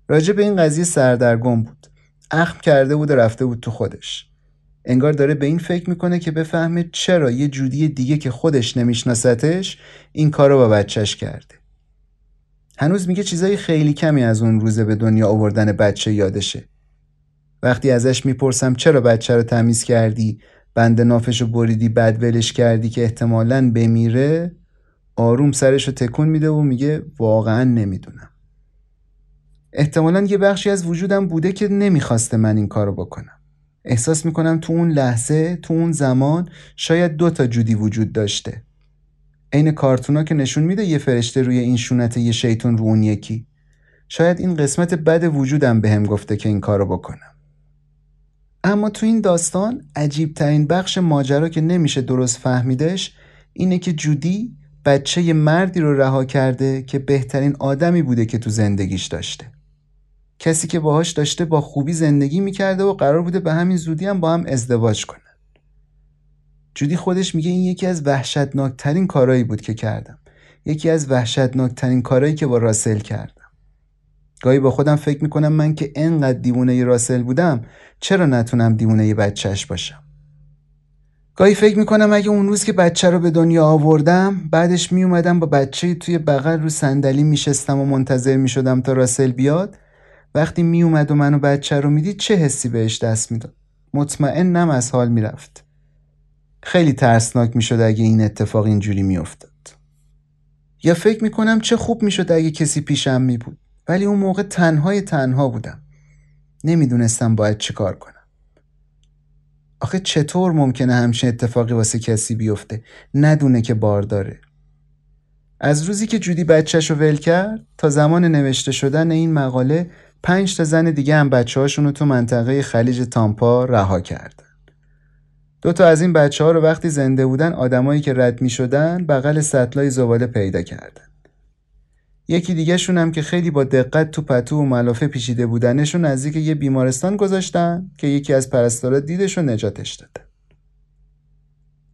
[0.07, 1.87] راجع به این قضیه سردرگم بود.
[2.33, 4.29] اخم کرده بود و رفته بود تو خودش.
[4.85, 9.77] انگار داره به این فکر می‌کنه که بفهمه چرا یه جودی دیگه که خودش نمیشناستش
[10.11, 11.55] این کارو با بچهش کرده.
[12.77, 16.63] هنوز میگه چیزای خیلی کمی از اون روزه به دنیا آوردن بچه یادشه.
[17.63, 20.39] وقتی ازش می‌پرسم چرا بچه رو تمیز کردی
[20.75, 24.55] بند نافشو بریدی بد ولش کردی که احتمالا بمیره
[25.15, 28.29] آروم سرشو تکون میده و میگه واقعا نمی‌دونم.
[29.73, 33.39] احتمالا یه بخشی از وجودم بوده که نمی‌خواسته من این کارو بکنم.
[33.85, 38.63] احساس می‌کنم تو اون لحظه تو اون زمان شاید دو تا جودی وجود داشته.
[39.53, 43.47] عین کارتونا که نشون میده یه فرشته روی این شونت یه شیطون رو اون یکی.
[44.09, 47.33] شاید این قسمت بد وجودم به گفته که این کارو بکنم.
[48.63, 53.13] اما تو این داستان عجیب ترین بخش ماجرا که نمیشه درست فهمیدش
[53.53, 59.05] اینه که جودی بچه مردی رو رها کرده که بهترین آدمی بوده که تو زندگیش
[59.05, 59.45] داشته.
[60.39, 64.19] کسی که باهاش داشته با خوبی زندگی می‌کرده و قرار بوده به همین زودی هم
[64.19, 65.19] با هم ازدواج کنه.
[66.75, 70.19] جودی خودش میگه این یکی از وحشتناکترین کارهایی بود که کردم.
[70.65, 73.43] یکی از وحشتناکترین کارهایی که با راسل کردم.
[74.41, 77.65] گاهی با خودم فکر می‌کنم من که انقدر دیوونه راسل بودم
[77.99, 80.03] چرا نتونم دیوونه بچهش باشم؟
[81.35, 85.47] گاهی فکر می‌کنم اگه اون روز که بچه رو به دنیا آوردم بعدش میومدم با
[85.47, 89.77] بچه توی بغل رو صندلی میشستم و منتظر می‌شدم تا راسل بیاد.
[90.35, 93.55] وقتی میومد و منو بچه رو می‌دید چه حسی بهش دست می‌داد؟
[93.93, 95.65] مطمئنم از حال می‌رفت.
[96.63, 99.51] خیلی ترسناک می‌شد اگه این اتفاق اینجوری میافتاد.
[100.83, 103.57] یا فکر می‌کنم چه خوب می‌شد اگه کسی پیشم میبود.
[103.87, 105.79] ولی اون موقع تنهای تنها بودم.
[106.63, 108.13] نمی‌دونستم باید چه کار کنم.
[109.79, 114.39] آخه چطور ممکنه همچین اتفاقی واسه کسی بیفته؟ ندونه که بار داره.
[115.59, 119.91] از روزی که جودی بچهش رو ول کرد تا زمان نوشته شدن این مقاله
[120.23, 124.45] پنج تا زن دیگه هم بچه هاشون رو تو منطقه خلیج تامپا رها کردن
[125.61, 129.05] دو تا از این بچه ها رو وقتی زنده بودن آدمایی که رد می شدن
[129.05, 131.03] بغل سطلای زباله پیدا کردن
[132.27, 136.55] یکی دیگه هم که خیلی با دقت تو پتو و ملافه پیچیده بودنشون نزدیک یه
[136.55, 140.27] بیمارستان گذاشتن که یکی از پرستارا دیدش و نجاتش داده.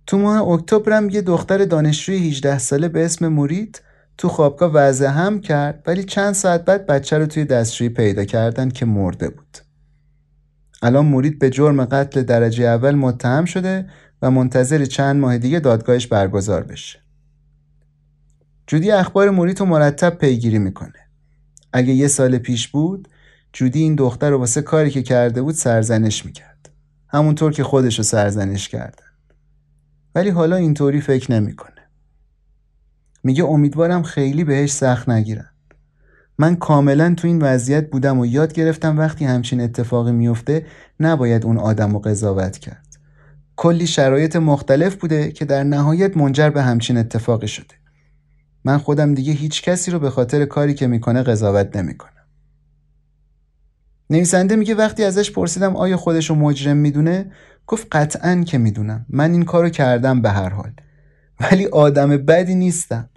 [0.07, 3.81] تو ماه اکتبرم یه دختر دانشجوی 18 ساله به اسم مورید
[4.19, 8.69] تو خوابگاه وضع هم کرد ولی چند ساعت بعد بچه رو توی دستشویی پیدا کردن
[8.69, 9.57] که مرده بود.
[10.81, 13.89] الان مورید به جرم قتل درجه اول متهم شده
[14.21, 16.99] و منتظر چند ماه دیگه دادگاهش برگزار بشه.
[18.67, 21.09] جودی اخبار موریتو مرتب پیگیری می‌کنه.
[21.73, 23.07] اگه یه سال پیش بود
[23.53, 26.69] جودی این دختر رو واسه کاری که کرده بود سرزنش می‌کرد.
[27.07, 29.05] همونطور که خودش رو سرزنش کردن.
[30.15, 31.78] ولی حالا اینطوری فکر نمی‌کنه.
[33.23, 35.49] میگه امیدوارم خیلی بهش سخت نگیرن.
[36.37, 40.65] من کاملا تو این وضعیت بودم و یاد گرفتم وقتی همچین اتفاقی میفته
[40.99, 42.85] نباید اون آدم رو قضاوت کرد.
[43.55, 47.75] کلی شرایط مختلف بوده که در نهایت منجر به همچین اتفاقی شده.
[48.63, 52.11] من خودم دیگه هیچ کسی رو به خاطر کاری که می‌کنه قضاوت نمی‌کنم.
[54.09, 57.31] نویسنده میگه وقتی ازش پرسیدم آیا خودش رو مجرم می‌دونه
[57.67, 60.71] گفت قطعا که می‌دونم من این کارو کردم به هر حال
[61.39, 63.08] ولی آدم بدی نیستم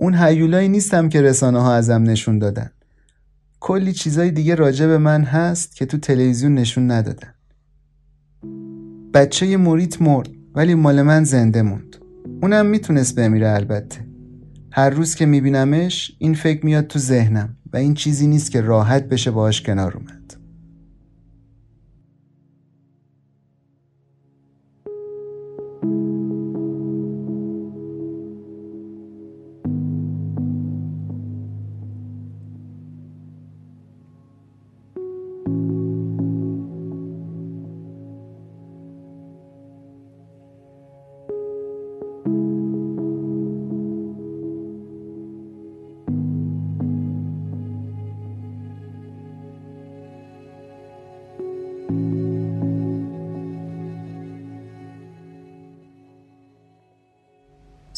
[0.00, 2.70] اون هیولایی نیستم که رسانه ها ازم نشون دادن.
[3.60, 7.34] کلی چیزای دیگه راجع به من هست که تو تلویزیون نشون ندادن.
[9.14, 11.96] بچه موریت مرد ولی مال من زنده موند.
[12.42, 14.06] اونم می‌تونست بمیره البته.
[14.72, 19.08] هر روز که میبینمش این فکر میاد تو ذهنم و این چیزی نیست که راحت
[19.08, 20.34] بشه باهاش کنار اومد.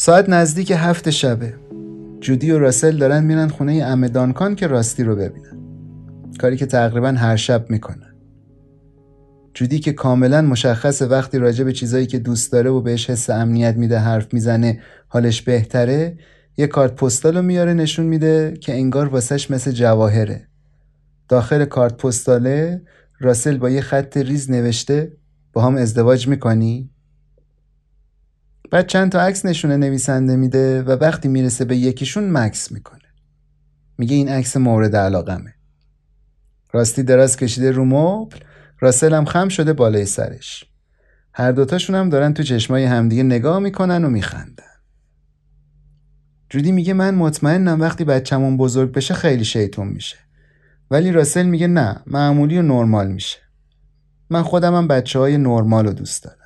[0.03, 1.55] ساعت نزدیک هفت شبه.
[2.21, 5.59] جودی و راسل دارن میرن خونه امدانکان که راستی رو ببینن.
[6.41, 8.15] کاری که تقریبا هر شب می‌کنن.
[9.55, 13.77] جودی که کاملا مشخصه وقتی راجع به چیزایی که دوست داره و بهش حس امنیت
[13.77, 16.19] میده حرف می‌زنه حالش بهتره
[16.57, 20.49] یه کارت پستال رو میاره نشون میده که انگار واسش مثل جواهره.
[21.29, 22.83] داخل کارت پستاله
[23.21, 25.13] راسل با یه خط ریز نوشته
[25.53, 26.92] با هم ازدواج می‌کنی؟
[28.73, 33.09] بعد چند تا عکس نشونه نویسنده میده و وقتی می‌رسه به یکیشون مکس می‌کنه.
[33.99, 35.55] میگه این عکس مورد علاقمه.
[36.73, 38.37] راستی دراز کشیده رو مبل
[38.81, 40.65] راسل هم خم شده بالای سرش.
[41.35, 44.65] هر دوتاشون هم دارن تو چشمای همدیگه نگاه می‌کنن و میخندن.
[46.51, 50.17] جودی میگه من مطمئنم وقتی بچه‌مون بزرگ بشه خیلی شیطون میشه.
[50.91, 53.39] ولی راسل میگه نه معمولی و نرمال میشه.
[54.31, 56.42] من خودم هم بچه های نرمال رو دوست دارم.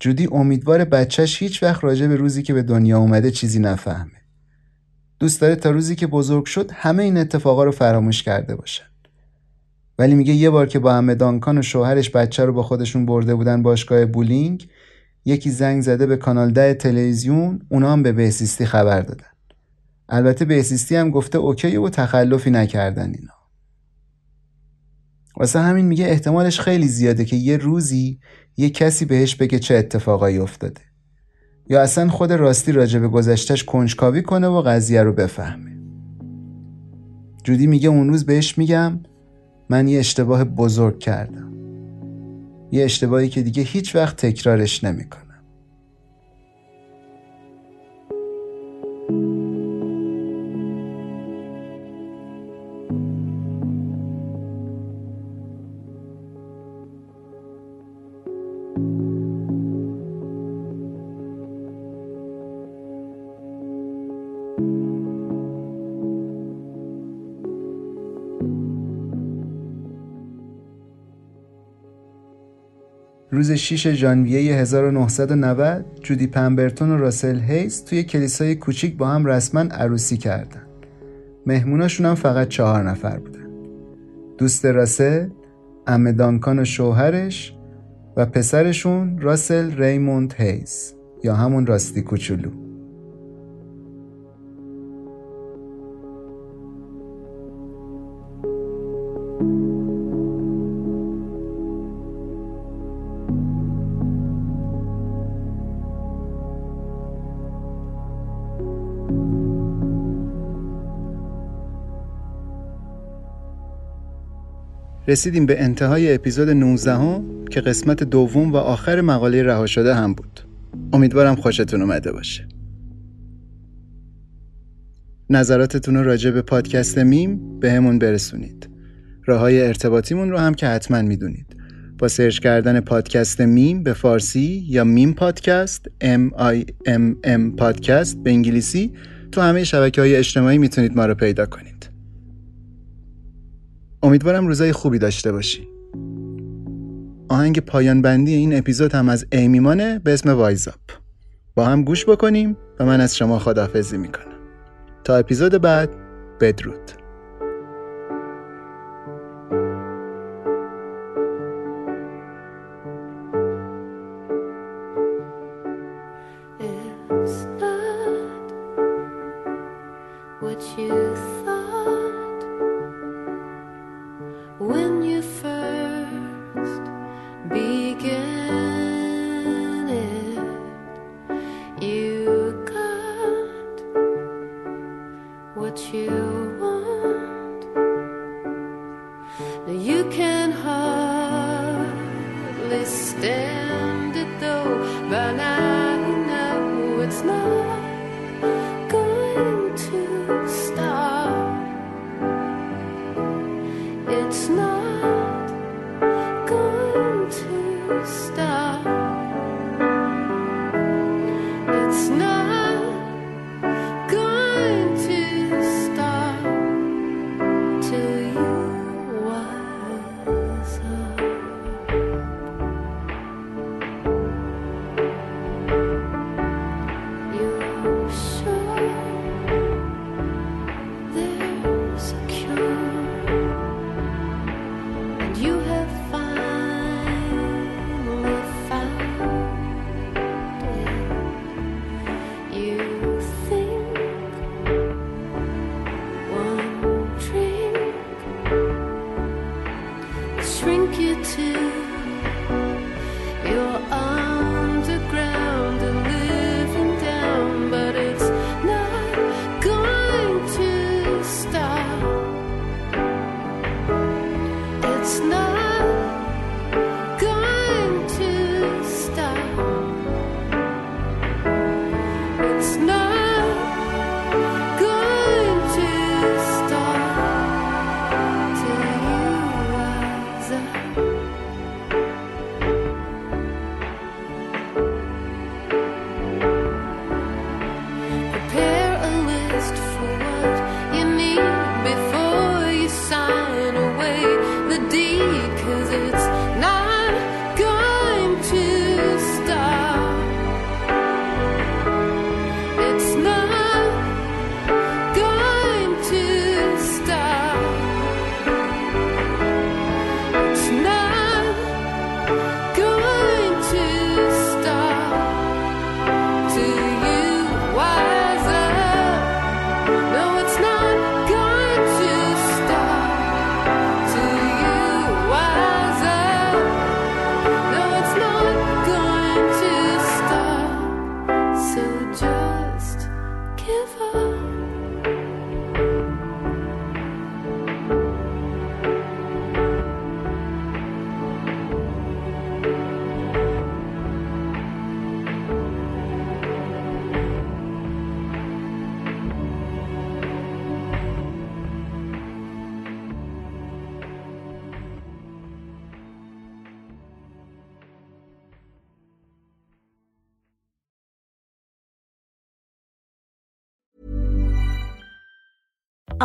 [0.00, 4.10] جودی امیدوار بچهش هیچ وقت راجع به روزی که به دنیا اومده چیزی نفهمه.
[5.18, 8.84] دوست داره تا روزی که بزرگ شد همه این اتفاقا رو فراموش کرده باشن.
[9.98, 13.34] ولی میگه یه بار که با همه دانکان و شوهرش بچه رو با خودشون برده
[13.34, 14.68] بودن باشگاه بولینگ
[15.24, 19.26] یکی زنگ زده به کانال ده تلویزیون اونا هم به بهسیستی خبر دادن.
[20.08, 23.32] البته بهسیستی هم گفته اوکی و تخلفی نکردن اینا.
[25.36, 28.18] واسه همین میگه احتمالش خیلی زیاده که یه روزی
[28.56, 30.80] یه کسی بهش بگه چه اتفاقایی افتاده.
[31.68, 35.76] یا اصلا خود راستی راجع به گذشتش کنجکاوی کنه و قضیه رو بفهمه.
[37.44, 39.00] جودی میگه اون روز بهش میگم
[39.70, 41.52] من یه اشتباه بزرگ کردم.
[42.72, 45.25] یه اشتباهی که دیگه هیچ وقت تکرارش نمی‌کنم.
[73.36, 79.60] روز 6 ژانویه 1990 جودی پمبرتون و راسل هیز توی کلیسای کوچیک با هم رسما
[79.60, 80.62] عروسی کردن.
[81.46, 83.46] مهموناشون هم فقط چهار نفر بودن.
[84.38, 85.28] دوست راسل،
[85.86, 87.54] ام دانکان و شوهرش
[88.16, 92.65] و پسرشون راسل ریموند هیز یا همون راستی کوچولو.
[115.08, 120.14] رسیدیم به انتهای اپیزود 19 هم که قسمت دوم و آخر مقاله رها شده هم
[120.14, 120.40] بود.
[120.92, 122.48] امیدوارم خوشتون اومده باشه.
[125.30, 128.68] نظراتتون راجع به پادکست میم بهمون برسونید.
[129.26, 131.46] راه های ارتباطیمون رو هم که حتما می‌دونید.
[131.98, 138.22] با سرچ کردن پادکست میم به فارسی یا میم پادکست M I M M پادکست
[138.22, 138.92] به انگلیسی
[139.32, 141.75] تو همه شبکه های اجتماعی می‌تونید ما رو پیدا کنید.
[144.06, 145.68] امیدوارم روزای خوبی داشته باشی.
[147.28, 150.80] آهنگ پایان بندی این اپیزود هم از ایمیمانه به اسم وایزاپ.
[151.54, 154.36] با هم گوش بکنیم و من از شما خداحافظی می‌کنم.
[155.04, 155.90] تا اپیزود بعد
[156.40, 156.95] بدرود.
[185.76, 186.15] you.